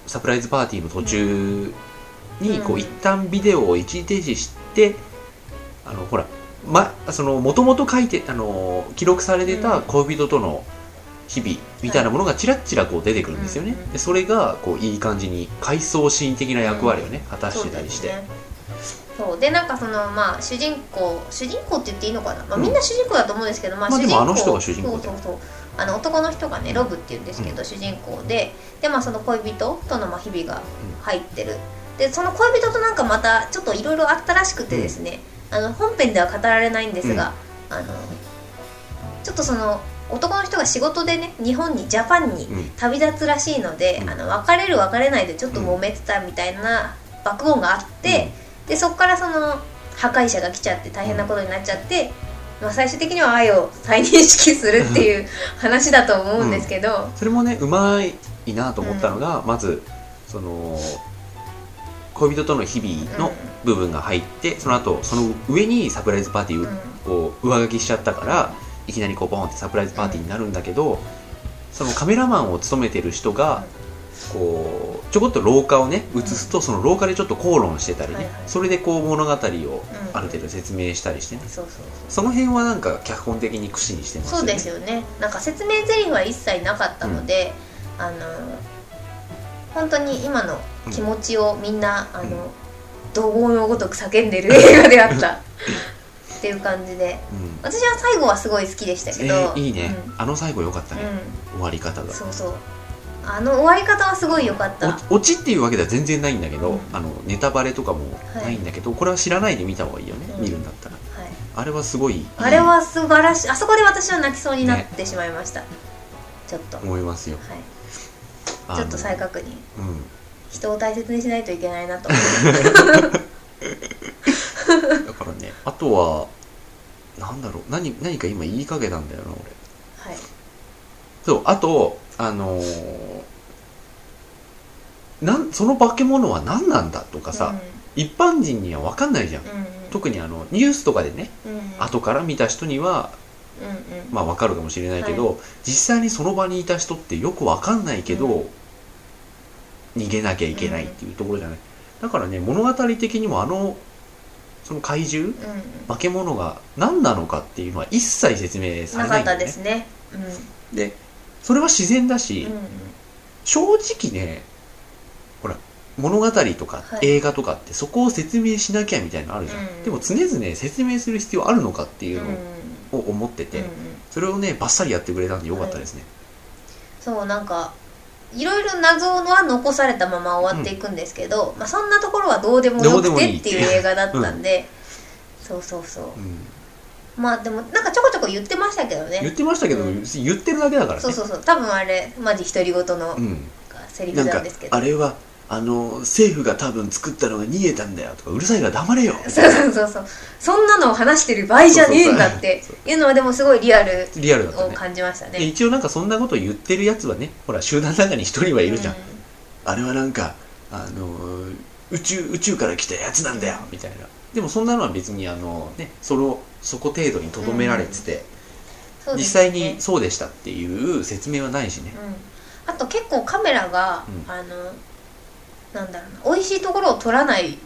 [0.07, 1.73] サプライズパーティーの途中
[2.41, 2.81] にこううん。
[2.81, 4.95] 一旦ビデオを一時停止して
[5.85, 6.27] あのほら
[6.67, 9.83] まそのもともと書いてあの記録されてたうん。
[9.83, 10.65] 恋人との
[11.29, 13.93] 日々みたいなものがちらっちらこう出てくるんですよね、うん。
[13.93, 18.13] でそれがこういい感じに回想シーン的な役割をね、果たしてたりして、
[19.17, 22.63] そうでなんかそのまあ主人公主人公って言っていいのかな、まあ、うん。
[22.63, 25.39] みんな主人公だと思うんですけど、まあまあ主人公でもあの人が主人公そうそう
[25.77, 28.53] あの男の人がねロブって言うんですけど、主人公で。
[28.81, 30.61] でまあその恋人とのまあ日々が
[31.03, 31.57] 入ってる、
[31.97, 35.21] でその恋人となんかまたちょっといろいろあったらしくてですね、
[35.55, 37.33] あの本編では語られないんですが、
[37.71, 37.95] あの
[39.23, 42.71] ちょっとその男の人が仕事でね日本にジャパンにうん。
[42.77, 44.11] 旅立つらしいので、うん。
[44.11, 48.31] あの別れる別れないでちょっと揉めてたみたいなバックボーンがあって、
[48.67, 49.59] でそこからその
[49.97, 52.13] 破壊者が来ちゃって大変なことになっちゃって、
[52.61, 59.83] まあ、最終的には愛を再認識するっていう 話だと思うんですけど、それもねうまいなと思ったのが、まず
[60.27, 60.79] その
[62.15, 63.33] 恋人との日々の
[63.65, 68.55] 部分が入ってその後その上にサプライズパーティーを上書きしちゃったから
[68.87, 70.99] いきなりこうボンってサプライズパーティーになるんだけど、
[71.73, 73.65] そのカメラマンを務めてる人が
[74.33, 80.17] こうちょこっと廊下をね映すとその廊下でちょっと口論してたりね、それでこう物語をうん。
[80.17, 81.43] ある程度説明したりしてね、
[82.09, 84.47] その辺はなんか脚本的に串にしてますよねそう。
[84.47, 87.53] ですよねなんか説明台詞は一切なかったので、
[87.99, 88.19] あの
[89.75, 90.61] 本当に今の
[90.93, 92.31] 気持ちをみんな、あうん。
[92.31, 92.51] の
[93.13, 95.35] 怒号のごとく叫んでる映画であった。
[95.35, 97.19] っていう感じで。
[97.33, 97.59] うん。
[97.63, 101.03] 私は最後はすごい好きでしたけど、えーいいね、あの最後良かったね、
[101.53, 101.59] うん。
[101.59, 102.13] 終わり方が。
[102.13, 102.55] そうそう。
[103.27, 104.99] あの終わり方はすごい良かった。
[105.09, 106.81] おオチっていうわけでは全然ないんだけど、うん。
[106.93, 108.01] あのネタバレとかも
[108.35, 110.43] ないんだけど、これは知らないで見た方がいいよね、うん。
[110.43, 110.97] 見るんだったら。
[110.97, 113.49] はい、あれはすごいいいあれは素晴らしい。
[113.49, 115.63] あそこで私は泣きそうになってしまいました、
[116.47, 117.39] ちょっと、はい、思いますよ。
[117.41, 117.61] あの
[118.77, 119.43] ちょっと再確認。
[119.43, 120.05] うん。
[120.51, 122.09] 人を大切にしないといけないなと。
[122.09, 122.21] 思っ
[122.53, 122.63] て
[125.07, 126.29] だからねあとは
[127.19, 129.41] なんだろう何何か今言いかけたんだよな俺。
[129.99, 130.17] はい。
[131.25, 133.23] そうあとあのー
[135.23, 137.55] なんその化け物は何なんだとかさ、
[137.97, 139.67] 一般人には分かんないじゃん、うんうん。
[139.91, 141.61] 特にあのニュースとかでねうんうん。
[141.79, 143.11] 後から見た人には
[143.61, 144.13] うんうん。
[144.13, 148.49] まあ分かるかもしれないけど、実際にその場にいた人ってよく分かんないけど、うん
[149.97, 151.59] 逃げなきゃいけないっていうところじゃない、
[152.03, 153.77] だからね物語的にもあの
[154.65, 155.35] その怪獣うん。
[155.87, 159.45] 化け物が何なのかっていうのは一切説明さなかったれないんだよね。
[159.45, 159.87] ですね。
[160.73, 160.77] うん。
[160.77, 160.97] で
[161.43, 162.59] それは自然だし、うん
[163.45, 164.41] 正直ね
[165.43, 165.57] ほら
[165.99, 167.07] 物語とかはい。
[167.07, 173.65] 映画とかってそこを説明しなきゃみたいなのあるじゃん、うんでも常々説明する必要あるのかっていうのを思ってて、
[174.11, 176.03] それをねバッサリやってくれたんでよかったですね、
[177.03, 177.75] そうなんか
[178.37, 183.79] いろいろ謎は残されたまま終わっていくんですけど、まあ、そんなところはどうでもよくてっていう。
[183.79, 184.67] 映画だったんで、
[185.41, 186.05] そうそうそう。
[186.05, 186.39] うん。
[187.17, 190.03] まあでもなんかちょこちょこ言ってましたけど言っねてましたけど、うん。
[190.03, 191.01] 言ってるだけだからね。
[191.01, 191.43] そうそうそう。
[191.45, 193.47] 多分あれマジ独り言のうん、
[193.89, 195.15] セリフなんかなんですけど、あれは
[195.55, 199.15] あの政府が多分作ったのが逃げたんだよとかうるさいから黙れよ。
[199.29, 200.07] そうそうそうそう。
[200.41, 202.65] そんなのを話してる場合じゃねえんだって。
[202.85, 204.75] いうのはでもすごいリアルリアルをね。
[204.75, 205.39] 感じましたね。
[205.39, 208.97] で一応なんかそんなこと言ってるやつはねほら集団の中に一人はいるじゃん、う
[209.65, 210.35] あれはなんか
[210.73, 211.47] あの
[211.91, 214.07] 宇宙宇宙から来たやつなんだよみたいな。
[214.35, 218.25] でもそんなのは別にあのねそのそこ程度にとどめられてて、
[219.05, 221.93] そう実ですよね際にそうでしたっていう説明はないしね。
[222.67, 224.33] うん、あと結構カメラが、うん。
[224.33, 224.73] あの
[225.75, 227.57] なんだろうな美味しいところを撮らないっ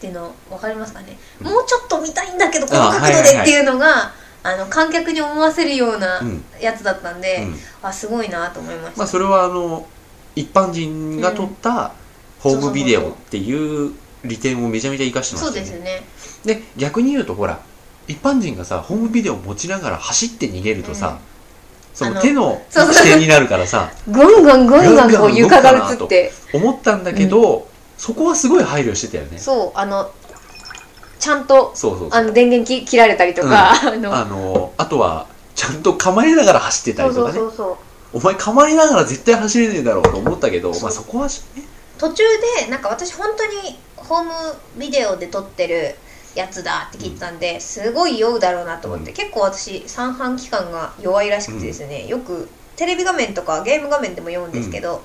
[0.00, 1.46] ていうの分かりますかね、うん。
[1.46, 4.12] もうちょっと見たいんだけどこのあ角度でっていうのが、
[4.42, 7.54] あの観客に思わせるようなうんやつだったんで、うん。
[7.82, 9.86] あすごいなと思いました、まあそれはあの
[10.36, 11.92] 一般人が撮った
[12.40, 13.92] ホームビデオっていう
[14.24, 16.60] 利点をめちゃめちゃ生かしてまそうしたよねですよね。
[16.60, 17.60] で逆に言うとほら
[18.08, 21.18] 一般人がさホームビデオを持ちながら走って逃げるとさ、
[21.94, 23.90] そあのの手の視点になるからさ。
[24.08, 26.32] ぐんぐんぐんぐんこう床が映とって。
[26.52, 29.38] 思ったんだけど、そこはすごい配慮してたよね。
[29.38, 30.10] そうあの
[31.18, 32.08] ちゃんとそうそうそう。
[32.12, 34.14] あの電源き切られたりとか、あの。
[34.14, 37.38] あのあとはちゃんと構えながら走ってたりとかね。
[37.38, 37.76] そうそうそう
[38.14, 41.32] お前構えながら絶対走れねえだろうと思ったけど、まあ、そこはね。
[41.98, 42.22] 途中
[42.62, 44.30] でなんか私本当にホーム
[44.78, 45.96] ビデオで撮ってる
[46.34, 49.16] やつだって聞いたんで、すごい酔うだろうなと思って、うん。
[49.16, 55.02] 結構私三半規管が弱いらしくてですね、よくテレビ画面とかゲーム画面でも酔うんですけど、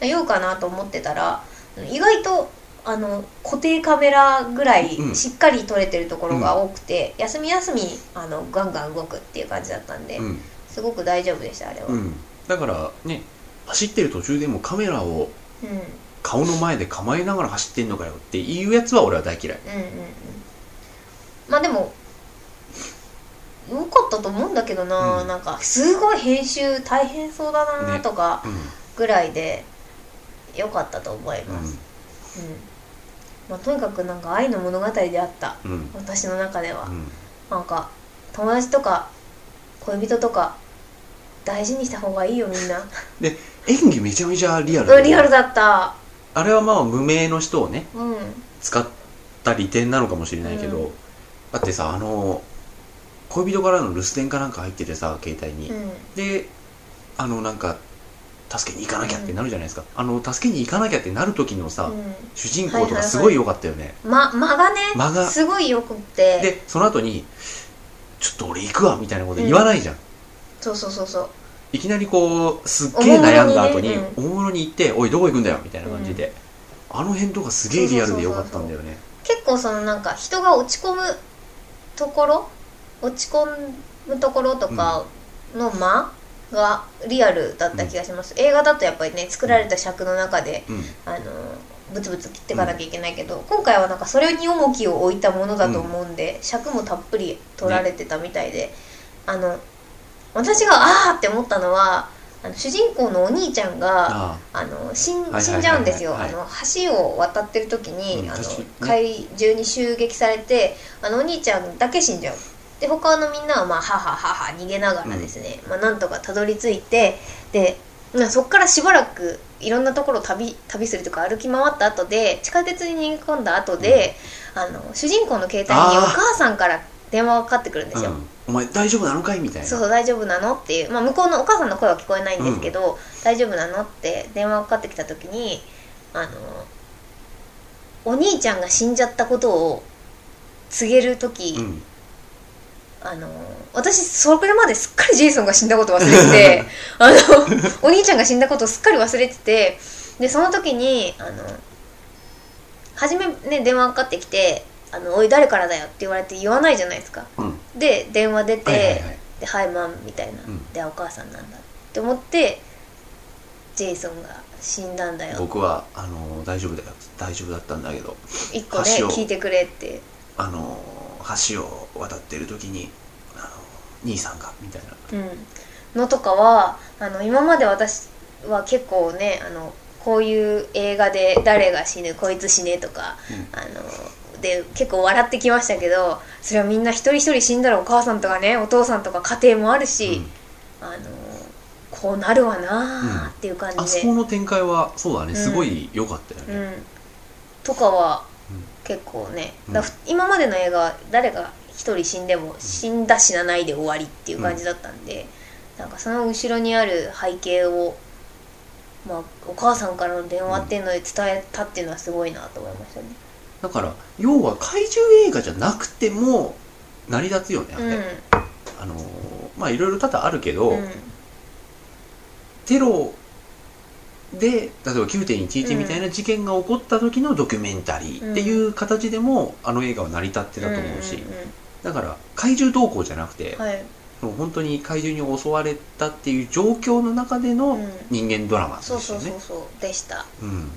[0.00, 1.42] 酔うかなと思ってたら
[1.90, 2.50] 意外と
[2.84, 5.14] あの固定カメラぐらいうん。
[5.14, 7.82] しっかり撮れてるところが多くて、休み休み
[8.14, 12.14] あのガンガン動くっていう感じだったんで、うん、すごく大丈夫でしたあれは、うん、
[12.46, 13.22] だからね
[13.66, 15.30] 走ってる途中でもカメラを
[15.62, 15.82] うん。
[16.20, 19.58] 顔の前で構えながら走ってんのかよっていうやつは俺は大嫌い。
[19.66, 19.88] うんうんうん
[21.48, 21.92] まあでも
[23.70, 25.28] よかったと思うんだけどな、うん。
[25.28, 28.52] なんかすごい編集大変そうだなねとかうん。
[28.96, 29.64] ぐらいで
[30.56, 31.78] よかったと思います、
[32.40, 32.56] うん。
[33.50, 35.56] まあ、とにかくなんか愛の物語であった。
[35.64, 35.72] うん。
[35.72, 37.06] うん私の中では、うん。
[37.50, 37.90] なんか
[38.32, 39.08] 友達とか
[39.80, 40.56] 恋人とか
[41.44, 42.82] 大事にした方がいいよみんな。
[43.20, 45.94] で演技めちゃめちゃリアルうんリアルだった。
[46.34, 48.16] あれはまあ無名の人をねうん。
[48.60, 48.86] 使っ
[49.44, 50.92] た利点なのかもしれないけど、うん
[51.52, 52.42] だってさあの
[53.28, 55.90] 恋人からの留守電かなんか入っててさ携帯に、うん。
[56.14, 56.46] で
[57.16, 57.76] あのなんか
[58.50, 62.14] 助けに行かなきゃってなるじゃないですか、あの助けに行かなきゃってなる時のさ、うん。
[62.34, 65.26] 主人公とかすごい良かったよね、ま間がね間が。
[65.26, 66.40] すごいよくって。
[66.40, 67.24] でその後に
[68.20, 69.96] 「ちょっと俺行くわ」みたいなこと言わないじゃん、
[70.60, 71.28] そうそうそうそう。
[71.72, 76.32] いきなりこうすっげえ悩んだ後におもむろにね大物に行って「おいどこ行くんだよ」みたいな感じで、
[76.88, 78.96] あの辺とかすげえリアルで良かったんだよね。
[79.24, 81.02] 結構そのなんか人が落ち込む
[81.98, 82.48] ところ？
[83.02, 83.44] 落ち込
[84.06, 85.04] むところとか
[85.54, 86.12] の間
[86.50, 90.84] がリアルだった気がします、映画だとやっぱりね作られた尺の中でうん。
[91.04, 91.18] あの
[91.92, 98.74] ブツブツ切っていかなきゃいけないけど、今回はなんかそれに重きを置いたものだと思うんで、尺もたっぷり取られてたみたいで、
[99.24, 99.58] あの
[100.34, 102.10] 私があーって思ったのは
[102.42, 104.64] あの主人公のお兄ちゃんがああ。
[104.64, 106.16] の死ん死んじゃうんですよ、
[106.84, 108.58] 橋を渡ってる時に、あのうん確かに。
[108.58, 112.36] ね怪獣に襲撃されてあのお兄ちゃんだけ死んじゃう。
[112.80, 117.18] で他のみんなはまあはははは逃げながらですね、まあ、なんとかたどり着いて
[117.50, 117.76] で
[118.14, 124.14] まあそっからしばらくいろんなところを旅旅するとか歩き回った後で地下鉄に逃げ込んだ後で、
[124.54, 129.40] あの主人公の携帯にお母さんから電話がかかってくるんですよ、うんお前大丈夫なのかい？
[129.40, 129.68] みたいな。
[129.68, 130.54] そうそう大丈夫なの？
[130.54, 133.82] っていう、まあ、向こうのお母さんの声は聞こえないんですけど、大丈夫なの？
[133.82, 135.60] って電話がかかってきた時に
[136.14, 136.30] あの
[138.06, 139.82] お兄ちゃんが死んじゃったことを
[140.70, 141.82] 告げる時、うん。
[143.00, 143.28] あの
[143.74, 146.64] 私それまですっかりジェイソンが死んだこと忘れてて
[146.98, 147.16] あの
[147.82, 149.78] お兄ちゃんが死んだことをすっかり忘れてて
[150.18, 151.30] でその時にあの
[152.96, 157.26] 初めね電話がかかってきて「あのおい誰からだよ」って言われて言わないじゃないですか。
[157.36, 157.58] うん。
[157.76, 159.18] で電話出て「はいはいはい。
[159.40, 160.72] ではいマン」みたいな、ん。
[160.72, 161.60] でお母さんなんだっ
[161.92, 162.60] て思って
[163.76, 164.28] ジェイソンが
[164.60, 165.36] 死んだんだよ。
[165.38, 166.88] 僕はあの大丈夫だよ。
[167.16, 168.16] 大丈夫だったんだけど
[168.52, 170.00] 一個ね橋を聞いてくれって。
[170.36, 170.78] あの
[171.48, 172.90] 橋を渡ってる時に
[173.36, 173.48] あの
[174.04, 175.18] 兄さんがみたいな。
[175.18, 175.46] うん。
[175.94, 178.08] のとかはあの今まで私
[178.48, 183.16] は結構ねあのこういう映画で誰が死ぬこいつ死ねとか、
[183.52, 183.64] あの
[184.40, 190.22] で結構笑ってきましたけどそれはみんな一人一人死んだらお母さんとかねお父さんとか家庭もあるし、
[190.80, 190.94] あの
[191.90, 195.32] こうなるわなあっていう感あじで、そこの展開はそうだね。
[195.32, 195.36] うん。
[195.36, 196.82] すごい良かったよね、うん、
[197.64, 198.62] とかはうん。
[198.84, 199.74] 結構ね、うん。
[199.74, 205.26] だ今までの映画は誰が一人死んでも死んだ死なないで終わりっていう感じだったんで、
[205.76, 207.96] なんかその後ろにある背景を、
[209.06, 213.06] まあ、お母さんからの電話っていうので伝えたっていうのはすごいなと思いましたね。
[213.62, 216.56] だから要は怪獣映画じゃなくても
[217.08, 218.02] 成り立つよねあれ、うん。
[218.80, 218.94] あの
[219.56, 220.88] まあいろいろ多々あるけど、うん。
[222.66, 223.12] テロ
[224.32, 231.24] で例えば9.11みたいな事件が起こった時のドキュメンタリーっていう形でも、あの映画は成り立ってたと思うし、んん
[231.82, 233.84] だから怪獣動向じゃなくて、うんはい、
[234.20, 237.90] 本当に怪獣に襲われたっていう状況の中でのうん。
[238.10, 239.30] 人間ドラマですそうよね。
[239.30, 239.80] そうそうそう。
[239.80, 240.26] でした。
[240.42, 240.70] うん。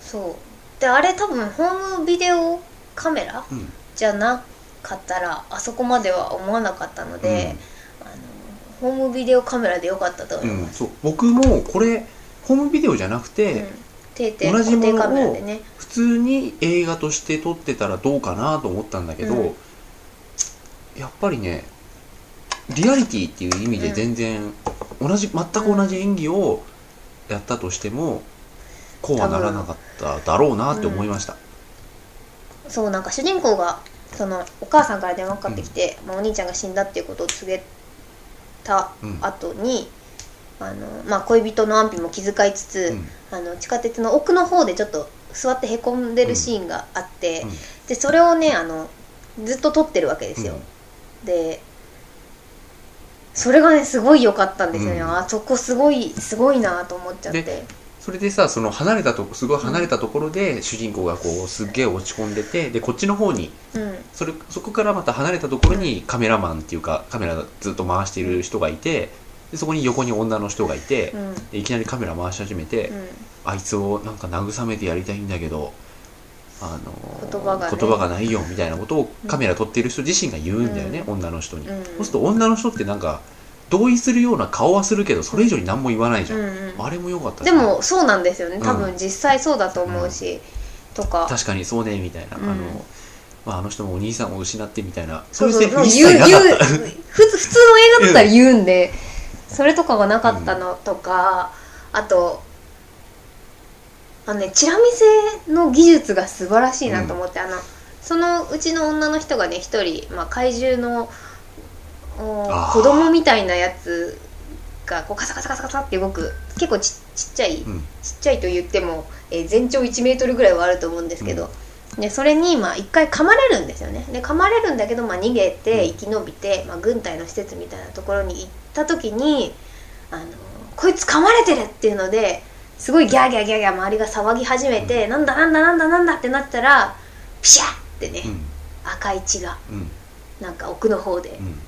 [0.00, 0.53] そう
[0.84, 2.60] であれ多分ホームビデオ
[2.94, 3.72] カメラうん。
[3.96, 4.44] じゃな
[4.82, 7.56] かったらあそこまでは思わなかったので、
[8.00, 8.04] あ
[8.82, 10.88] のホームビデオカメラでよかったと思うんうんいます、そう。
[11.02, 12.04] 僕もこれ
[12.42, 13.68] ホームビデオじゃなくて、うん。
[14.14, 15.36] 定点同じものを
[15.78, 19.54] 普通に映画として撮ってたらどうかなと思ったんだけど、うん。
[20.96, 21.64] やっぱりね
[22.74, 24.52] リアリティっていう意味で全然
[25.00, 26.62] 同じ全く同じ演技を
[27.28, 28.22] やったとしても
[29.06, 31.36] こうはならなかっただろうなって思いました、
[32.68, 33.80] そうなんか主人公が
[34.12, 37.62] そのお母さんから電話かかってきて、まあ、お兄ちゃんが死んだっていうことを告げ
[38.62, 39.18] たうん。
[39.20, 39.88] 後に、
[40.60, 43.08] あのまあ、恋人の安否も気遣いつつ、うん。
[43.36, 47.50] あの地下鉄の奥の方でちょっと座ってへこんでるシーンがあって、うん。
[47.88, 48.88] でそれをねあの
[49.42, 50.54] ずっと撮ってるわけですよ、
[51.24, 51.60] で
[53.34, 55.16] それがねすごい良かったんですよね、うん。
[55.16, 57.42] あそこすごいすごいなと思っちゃって。
[57.42, 57.66] で
[58.04, 63.94] それでさその離れたとこすごい離れたところで主人公がこうすっげえ落ち込んでてでこっちの方にうん。
[64.12, 69.08] それそこからまた離れたところにカメラマンっていうかカメラずっと回している人がいて
[69.50, 71.34] でそこに横に女の人がいてう、ん。
[71.50, 73.08] でいきなりカメラ回し始めて、うん。
[73.46, 75.72] あいつをなんか慰めてやりたいんだけど
[76.60, 77.76] あの言葉がね。
[77.80, 81.84] 言葉がないよみたいなことをカメラ撮ってる人自身が言うんだよね、う女の人に、うん。
[81.84, 83.22] そうすると女の人ってなんか
[83.70, 86.84] 同意するような顔はするけどそれ以上に何も言わないじゃん、うんうん。
[86.84, 88.60] あれも良かったでもそうなんですよね。
[88.62, 90.40] 多う分実際そうだと思うし、
[90.94, 91.26] とか。
[91.28, 92.44] 確かにそうねみたいな、うん。
[92.44, 92.84] あの
[93.46, 95.24] まあ、あの人もお兄さんを失ってみたいな。
[95.32, 95.62] そうそう。
[95.62, 98.92] いうセリフ一切なかったふ普通の映画だったら言うんで、
[99.48, 101.52] それとかがなかったのとか、
[101.92, 102.42] あと
[104.26, 104.82] あのねチラ見
[105.46, 107.56] せの技術が素晴らしいなと思って、あの
[108.00, 111.08] そのうちの女の人がね一人、まあ、怪獣の
[112.16, 114.18] 子供みたいなやつ
[114.86, 116.32] がこうカサカサカサカサって動く。
[116.58, 117.80] 結構ちちっちゃい、うん。
[118.02, 121.50] ちっちゃいと言っても、えー全長1メートルぐらいはあると思うんですけど、
[121.98, 124.04] でそれにまあ一回噛まれるんですよね。
[124.12, 125.88] で噛まれるんだけど、まあ、逃げてうん。
[125.96, 129.54] 生き延びて、まあ、軍隊の施設みたいなところに行った時に
[130.10, 130.24] あの
[130.76, 132.42] こいつ噛まれてるっていうので
[132.78, 136.96] すごいギャーギャーギャーギャー周りが騒ぎ始めて、なんだなんだなんだなんだってなったら
[137.40, 138.40] ピシャッってね、うん。
[138.84, 139.90] 赤い血がうん。
[140.40, 141.58] なんか奥の方でうん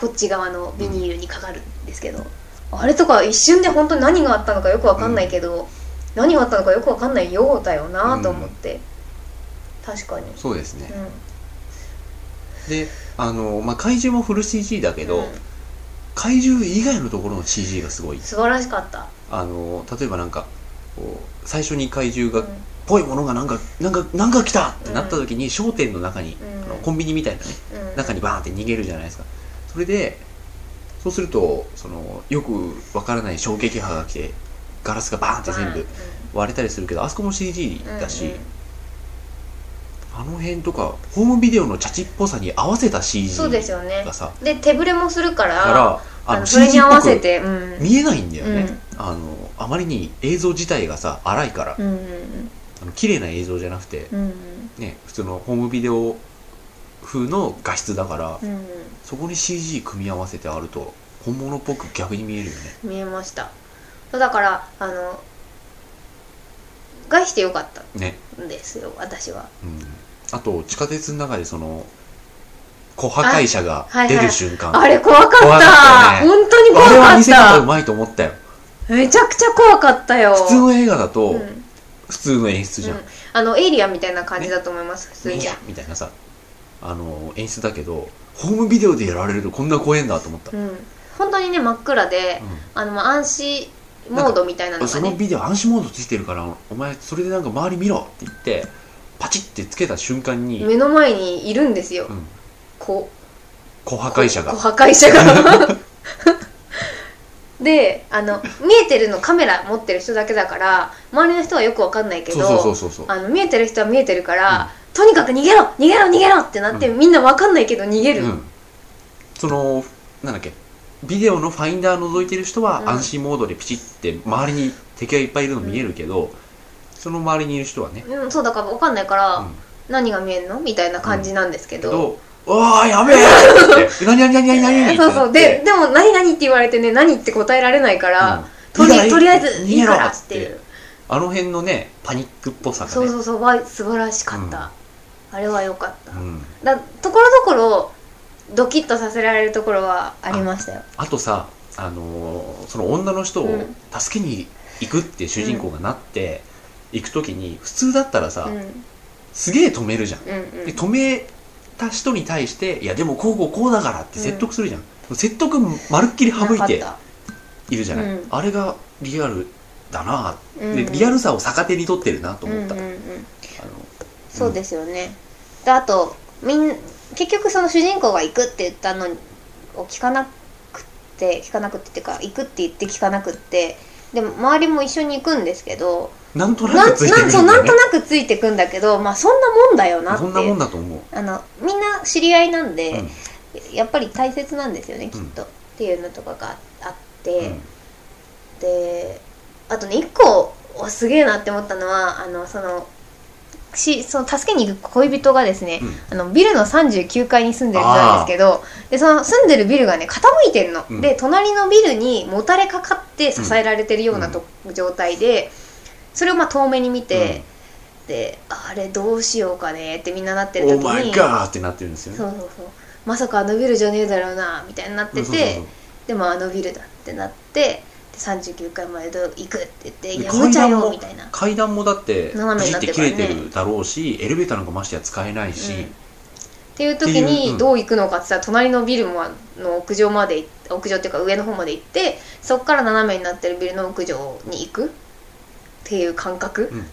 [0.00, 2.24] こっち側のビニールにかかるんですけど、
[2.72, 5.68] あれとか一瞬で本当に何があったのかよくわかんないけど、
[6.14, 8.80] 何があったのかよくわかんないようだよなと思って、
[9.84, 10.90] 確かに、そうですね。
[12.66, 12.88] う、で
[13.18, 15.28] あの、まあ、怪獣もフル CG だけど、
[16.14, 18.20] 怪獣以外のところの CG がすごい。
[18.20, 20.46] 素晴らしかった、あの例えばなんか
[21.44, 22.46] 最初に怪獣うん。
[22.46, 22.50] が
[22.86, 26.64] ぽいものがなんかなんかなんか来たってなった時に商店の中に、うん。
[26.64, 27.52] あのコンビニみたいなね
[27.92, 27.96] うん。
[27.96, 29.24] 中にバーンって逃げるじゃないですか
[29.72, 30.18] それで
[31.02, 34.30] そうするとそのよくわからない衝撃波が来て
[34.82, 35.86] ガラスがバーンって全部
[36.34, 38.38] 割れたりするけどあそこも CG だし、うんうん。
[40.12, 44.02] あの辺とかホームビデオのチャチっぽさに合わせた CG そうですよね。
[44.04, 47.48] がさで手ぶれもするからあのそれに合わせて、う
[47.80, 49.00] ん、見えないんだよね、うん。
[49.00, 51.98] あのあまりに映像自体がさ荒いから、うんうん。
[52.82, 54.32] あの綺麗な映像じゃなくて、うんうん。
[54.78, 56.16] ね普通のホームビデオ
[57.12, 58.48] 風の画質だから、うん。
[58.48, 58.66] うん
[59.02, 60.94] そこに CG 組み合わせてあると
[61.24, 62.58] 本物っぽく逆に見えるよね。
[62.84, 63.50] 見えました。
[64.12, 65.20] そうだからあの
[67.08, 68.16] 害してよかったね。
[68.40, 69.48] んですよ私は。
[69.64, 69.80] うん。
[70.30, 71.84] あと地下鉄の中でその
[72.94, 75.38] 小破壊者がはいはい出る瞬間、あれ怖かった。
[75.40, 75.70] 怖かっ
[76.20, 76.40] たよね。
[76.40, 78.32] 本当に怖あれはかっ見せ方うたまいと思ったよ。
[78.88, 80.34] めちゃくちゃ怖かったよ。
[80.34, 81.64] 普通の映画だとうん。
[82.08, 83.04] 普通の演出じゃん、うん。
[83.32, 85.34] あのエイリアンみたいな感じだと思います、普通
[85.66, 86.10] みたいなさ
[86.82, 90.70] あの演出だけどホームビデオでやられるとこんな怖えんだと思った、うん。
[91.18, 92.40] 本当にね真っ暗で、
[92.74, 93.70] あのまあ暗視
[94.10, 94.90] モードみたいなのがね。
[94.90, 98.66] そのビデオ暗視モードついてるからお前それでなんか周り見ろって言って
[99.18, 102.26] パチッてつけた瞬間に、目の前にいるんですよ、うん、
[102.78, 103.10] こ
[103.84, 104.52] 小破壊者が。
[104.52, 105.76] 小破壊者が。
[107.60, 118.42] であの見えてるのカメラ持ってる人だけだから周りの人はよくわかんないけどそうそうそうそうあの見えてる人は見えてるから、とにかく逃げろ逃げろ逃げろってなって、みんなわかんないけど逃げる、うん、
[119.38, 119.84] その
[120.22, 120.52] なんだっけ
[121.04, 122.88] ビデオのファインダー覗いてる人はうん。
[122.90, 126.30] 安心モードでピチって周りに敵がいっぱいいるの見えるけど、
[126.94, 129.54] その周りにいる人はね、うん、そうだからわかんないから、うん。
[129.88, 130.60] 何が見えんの？
[130.60, 134.62] みたいな感じなんですけど、けど「うわーやべえ!」って「何何何何？
[134.62, 135.32] 何?」って そうそう。
[135.32, 138.44] ででも何々って言われてね何って答えられないから、うん。
[138.72, 140.60] とりとりあえず逃げろいいからっていう。
[141.08, 142.92] あの辺のねパニックっぽさがね。
[142.92, 143.42] そうそうそう。
[143.42, 144.70] わ素晴らしかった、
[145.32, 146.42] あれは良かった、うん。
[146.62, 147.92] だところどころ
[148.54, 150.82] ドキッとさせられるところはありましたよ。
[150.96, 153.76] あとさ、あのーその女の人をうん。
[153.98, 154.46] 助けに
[154.80, 156.42] 行くって主人公がなって、
[156.92, 158.84] 行く時に普通だったらさ、うん。
[159.32, 160.66] すげえ止めるじゃん、うんうん。
[160.66, 161.26] で止め
[161.78, 164.82] た人に対していやでもこうこうこうだからって説得するじゃん、
[165.14, 165.58] 説得
[165.90, 166.82] まるっきり省いて
[167.70, 168.28] いるじゃない、うん。
[168.30, 169.46] あれがリアル
[169.92, 170.74] だな、うん。
[170.74, 172.98] でリアルさを逆手に取ってるなと思った、うんうんうん
[174.32, 175.12] そうですよね、
[175.64, 176.74] であとみん
[177.14, 179.06] 結局その主人公が行くって言ったの
[179.76, 180.84] を聞かなくっ
[181.18, 183.76] て聞かなくってっていうか行くって言って聞かなくって
[184.14, 190.20] でも周りも一緒に行くんですけどなんとなくついてくるんだそうなんとなくついてくんだけどまあそんなもんだよなって。
[190.22, 193.10] そんなもんだと思う、あのみんな知り合いなんで、うん。
[193.74, 197.60] やっぱり大切なんですよねきっと、っていうのとかがあって、うん。
[198.60, 199.20] で
[199.68, 202.86] あとね一個おすげえなって思ったのはあのその
[203.74, 211.00] しその助けに行く恋人がですね、あのビルの39階に住んでる人なんですけどでその住んでるビルがね傾いてるの、うん。
[211.00, 214.44] で隣のビルにもたれかかって支えられてるようなと、
[214.74, 215.50] 状態で
[216.14, 217.42] それをまあ遠目に見て、
[218.08, 222.18] であれどうしようかねってみんななってるオ時にーマイガーってなってるんですよね。
[222.18, 222.66] そうそうそう。
[223.06, 225.62] まさかあのビルじゃねえだろうなみたいになってて、
[226.06, 227.82] でもあのビルだってなってで
[228.20, 231.26] 39回まで行くって言って「いでや無茶よ」みたいな。
[231.32, 235.84] 階段もだって斜めになって切れてるだろうしエレベーターなんかましてや使えないし、うん。
[235.84, 235.86] っ
[236.76, 237.58] ていう時にうん。
[237.58, 239.22] どう行くのかって言ったら隣のビルも
[239.58, 244.84] の屋上まで屋上っていうか上の方まで行ってそこから斜めになってるビルの屋上に行く？
[244.86, 244.88] っ
[245.84, 246.86] ていう感覚、うん。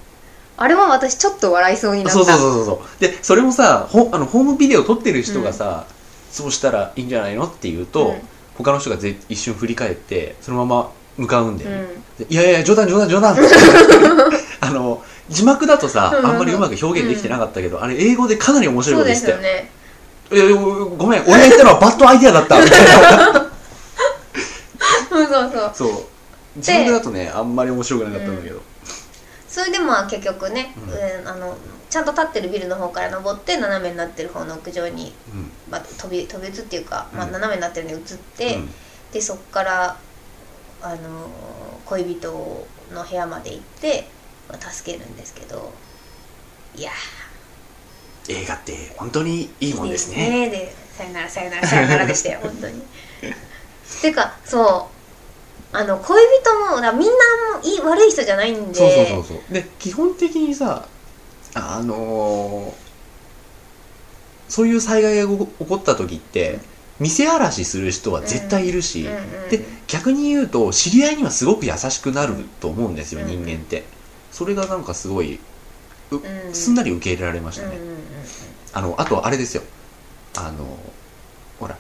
[0.55, 2.13] あれは私ちょっと笑いそうになった。
[2.13, 5.85] そうそうそうそうでそれもさほあのホームビデオ撮ってる人がさ、
[6.31, 8.21] そうしたらいいんじゃないのって言うと、うん。
[8.57, 11.77] 他の人がぜ一瞬振り返ってそのまま向かうんだよね、
[12.19, 12.27] うん。
[12.27, 13.37] でいやいや冗談冗談冗談。
[14.61, 16.19] あの字幕だとさうん。
[16.19, 19.37] うんうんあんまりうまく表現できてなかったけど、あれ英語でかなり面白いこと言ってたよ。
[19.39, 19.71] ね。
[20.97, 23.49] ごめん俺が言ったのはバッドアイデアだったみたいな。
[25.11, 25.71] うんそうそう。
[25.73, 26.05] そう。
[26.57, 28.61] 字幕だとねあんまり面白くなかったんだけど、
[29.47, 30.93] それでまあ結局ね、うん。
[30.93, 31.57] うんあの
[31.89, 35.49] ちゃんと立ってるビルの方から登って斜めになってる方の屋上に、うん。
[35.71, 37.31] まあ、飛び飛び移っていうか、まあ、うん。
[37.31, 38.69] 斜めになってるのに移って、うん。
[39.13, 39.97] でそこから
[40.81, 41.29] あの
[41.85, 44.07] 恋人の部屋まで行って、
[44.49, 45.73] まあ、助けるんですけど
[46.75, 46.91] いや
[48.29, 50.49] 映画って本当にいいもんですいいね。
[50.49, 52.81] でさよならさよならさよならでしたよ 本当に。
[54.01, 54.89] ていうかそ
[55.73, 57.13] うあの恋人もだみんな
[57.57, 58.75] もいい悪い人じゃないんで。
[58.75, 59.53] そうそうそうそう。
[59.53, 60.87] で基本的にさ
[61.53, 62.87] あのー
[64.49, 66.59] そういう災害が起こ起こった時って
[66.99, 69.07] 店荒らしする人は絶対いるし、
[69.49, 73.83] で逆に言うと知り合いにはすごく優しくなると思うんですよ、うん人間って。
[74.31, 75.39] それがなんかすごい
[76.11, 76.15] う、
[76.49, 77.77] んすんなり受け入れられましたね、
[78.73, 79.63] あのあとあれですよ。
[80.37, 80.77] あの
[81.59, 81.77] ほら